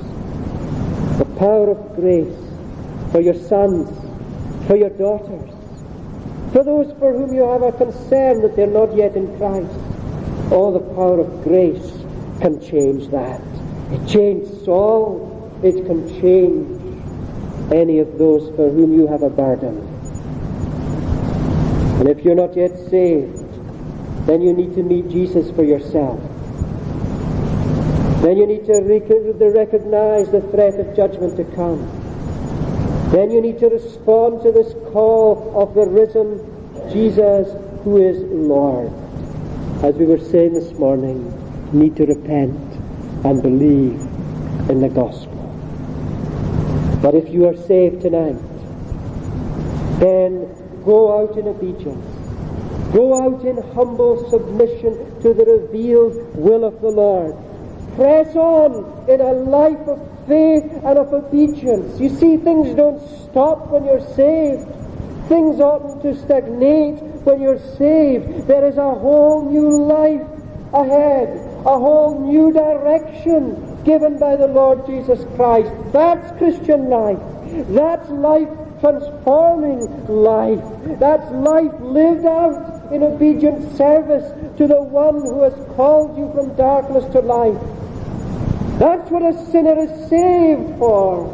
Power 1.37 1.71
of 1.71 1.95
grace 1.95 2.37
for 3.11 3.19
your 3.19 3.33
sons, 3.33 3.89
for 4.67 4.75
your 4.75 4.89
daughters, 4.89 5.51
for 6.53 6.63
those 6.63 6.97
for 6.97 7.11
whom 7.11 7.33
you 7.33 7.43
have 7.43 7.61
a 7.61 7.71
concern 7.73 8.41
that 8.41 8.55
they're 8.55 8.67
not 8.67 8.95
yet 8.95 9.15
in 9.15 9.27
Christ. 9.37 9.73
All 10.51 10.71
the 10.71 10.79
power 10.95 11.19
of 11.19 11.43
grace 11.43 11.91
can 12.39 12.61
change 12.61 13.09
that. 13.09 13.41
It 13.91 14.07
changed 14.07 14.63
Saul. 14.63 15.59
It 15.63 15.85
can 15.85 16.07
change 16.21 16.81
any 17.73 17.99
of 17.99 18.17
those 18.17 18.55
for 18.55 18.69
whom 18.69 18.93
you 18.93 19.07
have 19.07 19.23
a 19.23 19.29
burden. 19.29 19.77
And 21.99 22.07
if 22.07 22.23
you're 22.23 22.35
not 22.35 22.55
yet 22.55 22.77
saved, 22.89 23.43
then 24.27 24.41
you 24.41 24.53
need 24.53 24.75
to 24.75 24.83
meet 24.83 25.09
Jesus 25.09 25.51
for 25.51 25.63
yourself. 25.63 26.19
Then 28.25 28.37
you 28.37 28.47
need 28.47 28.65
to 28.65 28.81
recognize 28.81 30.31
the 30.31 30.41
threat 30.49 30.79
of 30.79 30.95
judgment 30.95 31.37
to 31.37 31.43
come. 31.55 31.85
Then 33.11 33.29
you 33.29 33.39
need 33.39 33.59
to 33.59 33.67
respond 33.67 34.41
to 34.41 34.51
this 34.51 34.73
call 34.91 35.53
of 35.55 35.75
the 35.75 35.85
risen 35.85 36.41
Jesus 36.91 37.53
who 37.83 37.97
is 37.97 38.17
Lord. 38.23 38.91
As 39.83 39.93
we 39.93 40.07
were 40.07 40.17
saying 40.17 40.53
this 40.53 40.71
morning, 40.73 41.21
need 41.71 41.95
to 41.97 42.07
repent 42.07 42.57
and 43.23 43.43
believe 43.43 44.01
in 44.71 44.81
the 44.81 44.89
gospel. 44.89 45.35
But 47.03 47.13
if 47.13 47.29
you 47.29 47.47
are 47.47 47.55
saved 47.55 48.01
tonight, 48.01 48.39
then 49.99 50.49
Go 50.85 51.19
out 51.19 51.35
in 51.35 51.47
obedience. 51.47 52.05
Go 52.93 53.19
out 53.19 53.43
in 53.43 53.57
humble 53.73 54.29
submission 54.29 54.93
to 55.21 55.33
the 55.33 55.43
revealed 55.43 56.13
will 56.35 56.63
of 56.63 56.79
the 56.79 56.89
Lord. 56.89 57.35
Press 57.95 58.35
on 58.35 59.09
in 59.09 59.21
a 59.21 59.31
life 59.31 59.87
of 59.87 59.99
faith 60.27 60.63
and 60.83 60.99
of 60.99 61.13
obedience. 61.13 61.99
You 61.99 62.09
see, 62.09 62.37
things 62.37 62.75
don't 62.75 62.99
stop 63.29 63.67
when 63.67 63.85
you're 63.85 64.05
saved. 64.15 64.67
Things 65.29 65.59
oughtn't 65.59 66.01
to 66.03 66.15
stagnate 66.15 67.01
when 67.23 67.41
you're 67.41 67.59
saved. 67.77 68.47
There 68.47 68.67
is 68.67 68.77
a 68.77 68.93
whole 68.93 69.49
new 69.49 69.85
life 69.85 70.21
ahead, 70.73 71.29
a 71.65 71.79
whole 71.79 72.19
new 72.19 72.51
direction 72.51 73.81
given 73.83 74.19
by 74.19 74.35
the 74.35 74.47
Lord 74.47 74.85
Jesus 74.85 75.23
Christ. 75.35 75.71
That's 75.93 76.37
Christian 76.37 76.89
life. 76.89 77.19
That's 77.69 78.09
life 78.09 78.49
transforming 78.81 80.07
life. 80.07 80.61
That's 80.99 81.31
life 81.31 81.71
lived 81.79 82.25
out 82.25 82.91
in 82.91 83.03
obedient 83.03 83.75
service 83.77 84.25
to 84.57 84.67
the 84.67 84.81
one 84.81 85.15
who 85.15 85.43
has 85.43 85.53
called 85.75 86.17
you 86.17 86.31
from 86.33 86.55
darkness 86.55 87.05
to 87.13 87.19
light. 87.21 87.57
That's 88.79 89.09
what 89.09 89.23
a 89.23 89.33
sinner 89.51 89.79
is 89.79 90.09
saved 90.09 90.77
for. 90.77 91.27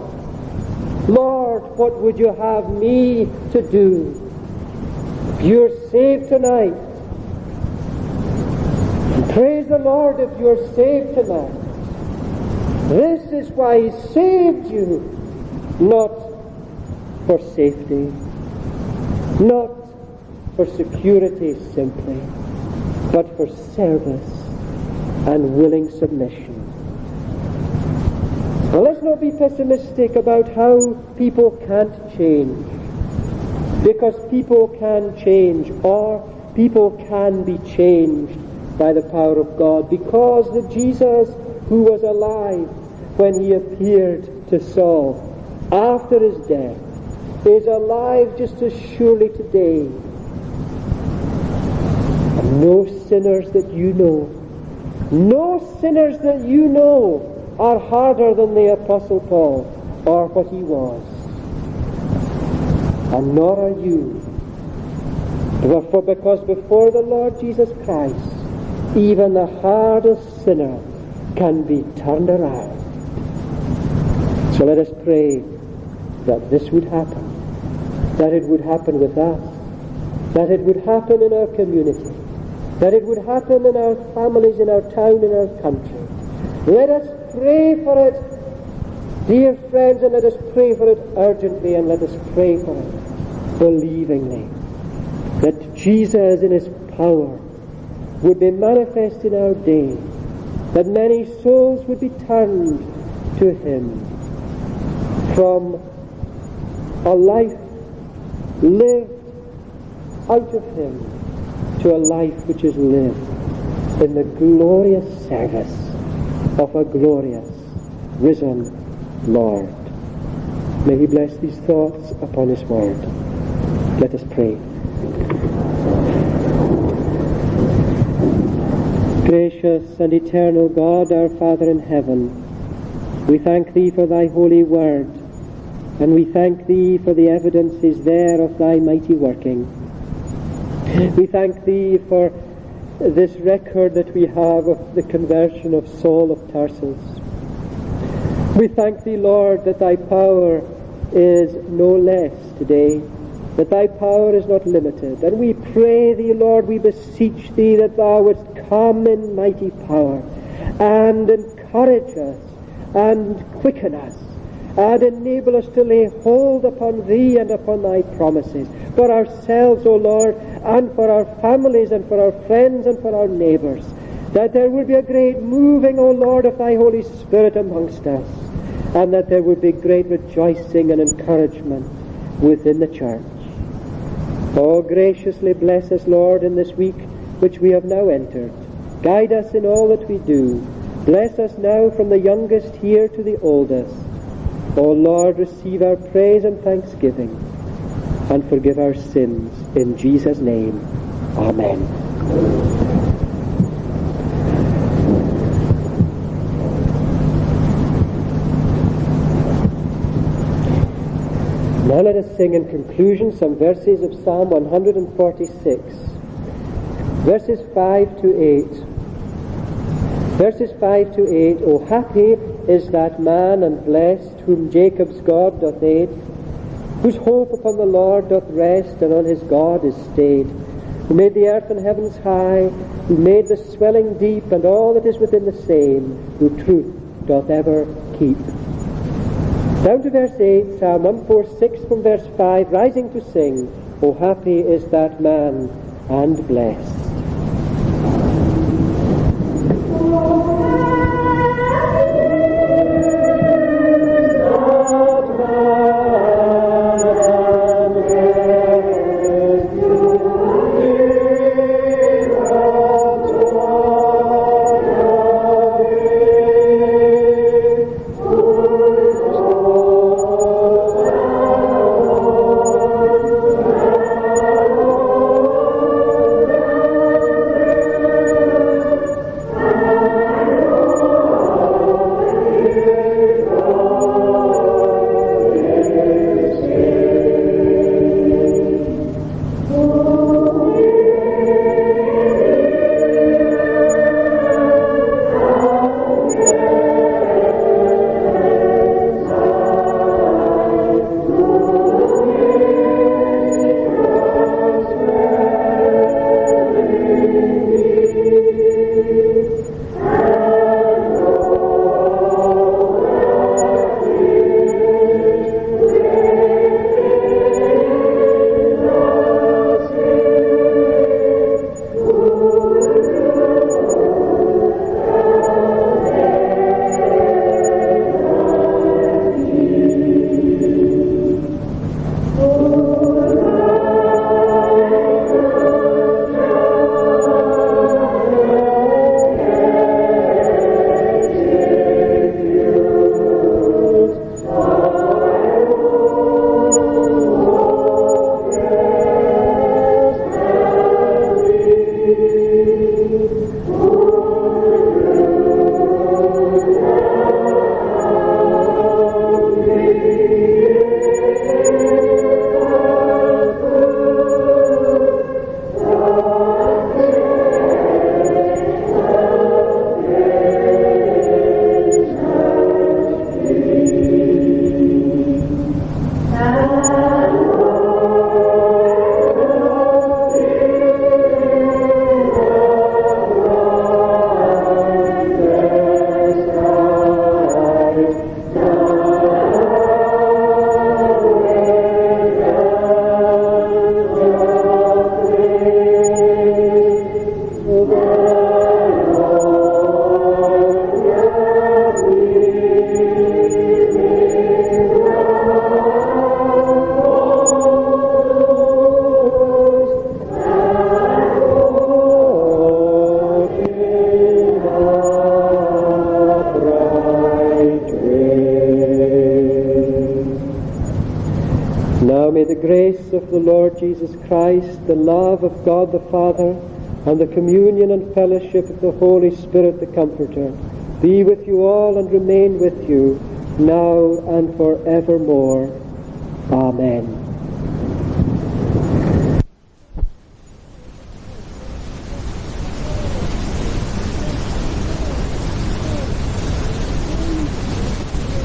Lord, 1.07 1.63
what 1.77 1.99
would 1.99 2.19
you 2.19 2.33
have 2.35 2.69
me 2.69 3.25
to 3.51 3.61
do? 3.71 4.17
You're 5.41 5.75
saved 5.89 6.29
tonight, 6.29 6.75
praise 9.33 9.65
the 9.67 9.79
Lord 9.79 10.19
if 10.19 10.29
you're 10.39 10.67
saved 10.75 11.15
tonight. 11.15 11.51
This 12.89 13.31
is 13.31 13.49
why 13.51 13.89
He 13.89 13.91
saved 14.13 14.69
you, 14.69 14.99
not 15.79 16.11
for 17.25 17.39
safety, 17.55 18.11
not 19.43 19.71
for 20.55 20.67
security 20.67 21.55
simply, 21.73 22.19
but 23.11 23.25
for 23.37 23.47
service 23.73 24.29
and 25.27 25.55
willing 25.55 25.89
submission. 25.89 26.60
Now 28.71 28.79
let's 28.79 29.03
not 29.03 29.19
be 29.19 29.31
pessimistic 29.31 30.15
about 30.15 30.47
how 30.55 30.93
people 31.17 31.51
can't 31.67 31.93
change. 32.15 32.65
Because 33.83 34.15
people 34.29 34.69
can 34.79 35.13
change, 35.17 35.69
or 35.83 36.21
people 36.55 36.91
can 37.09 37.43
be 37.43 37.57
changed 37.75 38.39
by 38.77 38.93
the 38.93 39.01
power 39.01 39.37
of 39.41 39.57
God. 39.57 39.89
Because 39.89 40.45
the 40.53 40.73
Jesus 40.73 41.35
who 41.67 41.83
was 41.83 42.03
alive 42.03 42.69
when 43.19 43.41
he 43.41 43.51
appeared 43.55 44.47
to 44.47 44.61
Saul 44.61 45.19
after 45.69 46.19
his 46.19 46.37
death 46.47 46.77
is 47.45 47.67
alive 47.67 48.37
just 48.37 48.61
as 48.61 48.71
surely 48.95 49.27
today. 49.35 49.81
And 52.39 52.61
no 52.61 52.87
sinners 53.09 53.51
that 53.51 53.69
you 53.73 53.91
know, 53.91 54.29
no 55.11 55.59
sinners 55.81 56.19
that 56.19 56.45
you 56.45 56.69
know 56.69 57.30
are 57.61 57.79
harder 57.79 58.33
than 58.33 58.55
the 58.55 58.73
Apostle 58.73 59.19
Paul 59.21 59.61
or 60.05 60.27
what 60.27 60.47
he 60.47 60.63
was. 60.63 61.03
And 63.13 63.35
nor 63.35 63.69
are 63.69 63.79
you. 63.79 64.19
Therefore, 65.61 66.01
because 66.01 66.39
before 66.45 66.89
the 66.91 67.01
Lord 67.01 67.39
Jesus 67.39 67.69
Christ, 67.85 68.15
even 68.97 69.33
the 69.33 69.47
hardest 69.61 70.43
sinner 70.43 70.81
can 71.35 71.63
be 71.63 71.83
turned 72.01 72.29
around. 72.29 72.79
So 74.57 74.65
let 74.65 74.77
us 74.77 74.89
pray 75.03 75.43
that 76.25 76.49
this 76.49 76.69
would 76.71 76.85
happen 76.85 77.31
that 78.21 78.33
it 78.33 78.43
would 78.43 78.61
happen 78.61 78.99
with 78.99 79.17
us, 79.17 79.41
that 80.33 80.51
it 80.51 80.59
would 80.59 80.77
happen 80.85 81.23
in 81.23 81.33
our 81.33 81.47
community, 81.55 82.13
that 82.79 82.93
it 82.93 83.03
would 83.03 83.17
happen 83.25 83.65
in 83.65 83.75
our 83.75 83.95
families, 84.13 84.59
in 84.59 84.69
our 84.69 84.81
town, 84.93 85.23
in 85.23 85.33
our 85.33 85.49
country. 85.61 86.01
Let 86.67 86.89
us 86.89 87.20
pray 87.33 87.75
for 87.83 88.07
it, 88.07 89.27
dear 89.27 89.55
friends, 89.69 90.03
and 90.03 90.13
let 90.13 90.23
us 90.23 90.33
pray 90.53 90.75
for 90.75 90.89
it 90.89 90.99
urgently, 91.17 91.75
and 91.75 91.87
let 91.87 92.01
us 92.01 92.15
pray 92.33 92.61
for 92.63 92.77
it 92.77 93.59
believingly. 93.59 94.47
That 95.41 95.75
Jesus 95.75 96.41
in 96.41 96.51
his 96.51 96.69
power 96.97 97.37
would 98.21 98.39
be 98.39 98.51
manifest 98.51 99.25
in 99.25 99.33
our 99.33 99.53
day, 99.53 99.95
that 100.73 100.85
many 100.85 101.25
souls 101.41 101.85
would 101.87 101.99
be 101.99 102.09
turned 102.27 102.79
to 103.39 103.53
him 103.53 103.99
from 105.35 105.75
a 107.05 107.15
life 107.15 107.57
lived 108.61 109.11
out 110.29 110.53
of 110.53 110.63
him 110.75 111.79
to 111.81 111.95
a 111.95 111.97
life 111.97 112.45
which 112.45 112.63
is 112.63 112.75
lived 112.75 113.17
in 114.01 114.13
the 114.13 114.23
glorious 114.37 115.27
service 115.27 115.90
of 116.59 116.75
a 116.75 116.83
glorious 116.83 117.49
risen 118.19 118.71
Lord. 119.31 119.73
May 120.85 120.97
he 120.97 121.05
bless 121.05 121.37
these 121.37 121.57
thoughts 121.59 122.11
upon 122.21 122.49
his 122.49 122.63
word. 122.63 122.97
Let 123.99 124.13
us 124.13 124.23
pray. 124.31 124.55
Gracious 129.25 129.99
and 129.99 130.13
eternal 130.13 130.69
God, 130.69 131.11
our 131.11 131.29
Father 131.29 131.69
in 131.69 131.79
heaven, 131.79 133.27
we 133.27 133.37
thank 133.37 133.73
thee 133.73 133.91
for 133.91 134.05
thy 134.05 134.27
holy 134.27 134.63
word 134.63 135.07
and 136.01 136.15
we 136.15 136.25
thank 136.25 136.65
thee 136.65 136.97
for 136.97 137.13
the 137.13 137.29
evidences 137.29 138.03
there 138.03 138.41
of 138.41 138.57
thy 138.57 138.77
mighty 138.77 139.13
working. 139.13 139.67
We 141.15 141.27
thank 141.27 141.63
thee 141.63 141.99
for 142.09 142.31
this 143.09 143.31
record 143.37 143.95
that 143.95 144.13
we 144.13 144.27
have 144.27 144.67
of 144.67 144.93
the 144.93 145.01
conversion 145.01 145.73
of 145.73 145.87
Saul 145.87 146.31
of 146.31 146.51
Tarsus. 146.51 146.97
We 148.55 148.67
thank 148.67 149.03
thee, 149.03 149.17
Lord, 149.17 149.65
that 149.65 149.79
thy 149.79 149.95
power 149.95 150.61
is 151.11 151.53
no 151.69 151.95
less 151.95 152.31
today, 152.59 153.01
that 153.55 153.71
thy 153.71 153.87
power 153.87 154.35
is 154.35 154.45
not 154.45 154.67
limited. 154.67 155.23
And 155.23 155.39
we 155.39 155.53
pray 155.53 156.13
thee, 156.13 156.33
Lord, 156.33 156.67
we 156.67 156.77
beseech 156.77 157.49
thee 157.55 157.75
that 157.77 157.97
thou 157.97 158.21
wouldst 158.21 158.69
come 158.69 159.07
in 159.07 159.35
mighty 159.35 159.71
power 159.87 160.19
and 160.79 161.27
encourage 161.27 162.15
us 162.17 162.37
and 162.93 163.43
quicken 163.61 163.95
us 163.95 164.15
and 164.77 165.03
enable 165.03 165.55
us 165.55 165.67
to 165.69 165.83
lay 165.83 166.05
hold 166.23 166.65
upon 166.65 167.05
Thee 167.07 167.37
and 167.37 167.51
upon 167.51 167.81
Thy 167.81 168.01
promises 168.17 168.67
for 168.95 169.11
ourselves, 169.11 169.85
O 169.85 169.95
Lord, 169.95 170.35
and 170.63 170.93
for 170.95 171.09
our 171.09 171.25
families 171.41 171.91
and 171.91 172.07
for 172.07 172.19
our 172.19 172.31
friends 172.47 172.87
and 172.87 172.99
for 173.01 173.15
our 173.15 173.27
neighbours. 173.27 173.85
That 174.33 174.53
there 174.53 174.69
would 174.69 174.87
be 174.87 174.93
a 174.93 175.01
great 175.01 175.41
moving, 175.41 175.99
O 175.99 176.11
Lord, 176.11 176.45
of 176.45 176.57
Thy 176.57 176.75
Holy 176.75 177.03
Spirit 177.03 177.57
amongst 177.57 178.07
us, 178.07 178.27
and 178.95 179.13
that 179.13 179.27
there 179.27 179.43
would 179.43 179.61
be 179.61 179.73
great 179.73 180.05
rejoicing 180.05 180.91
and 180.91 181.01
encouragement 181.01 181.89
within 182.39 182.79
the 182.79 182.87
church. 182.87 183.21
Oh, 184.55 184.81
graciously 184.81 185.53
bless 185.53 185.91
us, 185.91 186.07
Lord, 186.07 186.43
in 186.43 186.55
this 186.55 186.71
week 186.73 186.95
which 187.39 187.59
we 187.59 187.71
have 187.71 187.85
now 187.85 188.09
entered. 188.09 188.51
Guide 189.01 189.33
us 189.33 189.53
in 189.53 189.65
all 189.65 189.89
that 189.89 190.07
we 190.07 190.19
do. 190.19 190.59
Bless 191.05 191.39
us 191.39 191.57
now 191.57 191.89
from 191.89 192.09
the 192.09 192.19
youngest 192.19 192.75
here 192.75 193.07
to 193.07 193.23
the 193.23 193.39
oldest. 193.41 193.95
O 194.77 194.91
Lord, 194.93 195.37
receive 195.37 195.81
our 195.81 195.97
praise 195.97 196.45
and 196.45 196.61
thanksgiving 196.63 197.29
and 198.29 198.47
forgive 198.47 198.79
our 198.79 198.93
sins. 198.93 199.51
In 199.75 199.97
Jesus' 199.97 200.39
name, 200.39 200.79
Amen. 201.37 201.79
Now 211.87 212.01
let 212.01 212.15
us 212.15 212.37
sing 212.37 212.53
in 212.53 212.67
conclusion 212.69 213.35
some 213.35 213.55
verses 213.55 214.01
of 214.01 214.13
Psalm 214.23 214.49
146, 214.49 215.83
verses 217.25 217.59
5 217.73 218.21
to 218.21 218.41
8. 218.41 218.65
Verses 220.37 220.71
5 220.79 221.15
to 221.15 221.27
8, 221.33 221.57
O 221.63 221.79
happy 221.85 222.35
is 222.71 222.87
that 222.91 223.19
man 223.19 223.63
and 223.63 223.83
blessed 223.83 224.39
whom 224.45 224.71
Jacob's 224.71 225.19
God 225.21 225.59
doth 225.59 225.83
aid, 225.83 226.07
whose 227.01 227.17
hope 227.17 227.51
upon 227.51 227.75
the 227.75 227.85
Lord 227.85 228.29
doth 228.29 228.47
rest 228.47 229.01
and 229.01 229.13
on 229.13 229.25
his 229.25 229.43
God 229.43 229.83
is 229.83 229.95
stayed, 230.13 230.47
who 231.07 231.13
made 231.13 231.33
the 231.33 231.49
earth 231.49 231.69
and 231.69 231.85
heavens 231.85 232.15
high, 232.19 232.69
who 233.07 233.17
made 233.17 233.47
the 233.47 233.57
swelling 233.57 234.17
deep 234.17 234.49
and 234.53 234.63
all 234.63 234.93
that 234.93 235.05
is 235.05 235.17
within 235.17 235.45
the 235.45 235.61
same, 235.63 236.15
who 236.39 236.49
truth 236.63 236.95
doth 237.25 237.49
ever 237.49 237.85
keep. 238.17 238.37
Down 239.83 240.01
to 240.03 240.09
verse 240.09 240.39
8, 240.39 240.79
Psalm 240.79 241.03
146 241.03 241.85
from 241.89 242.03
verse 242.03 242.25
5, 242.37 242.71
rising 242.71 243.11
to 243.11 243.31
sing, 243.33 243.67
O 244.01 244.13
happy 244.13 244.59
is 244.59 244.85
that 244.91 245.19
man 245.19 245.69
and 246.09 246.47
blessed. 246.47 247.10
Jesus 423.81 424.15
Christ, 424.27 424.85
the 424.85 424.93
love 424.93 425.43
of 425.43 425.65
God 425.65 425.91
the 425.91 425.99
Father, 426.11 426.51
and 427.07 427.19
the 427.19 427.25
communion 427.25 427.89
and 427.89 428.13
fellowship 428.13 428.69
of 428.69 428.79
the 428.79 428.91
Holy 428.91 429.35
Spirit, 429.35 429.79
the 429.79 429.87
Comforter, 429.87 430.51
be 431.01 431.23
with 431.23 431.47
you 431.47 431.65
all 431.65 431.97
and 431.97 432.11
remain 432.11 432.59
with 432.59 432.87
you 432.87 433.19
now 433.57 434.19
and 434.27 434.55
forevermore. 434.55 435.75
Amen. 436.51 437.20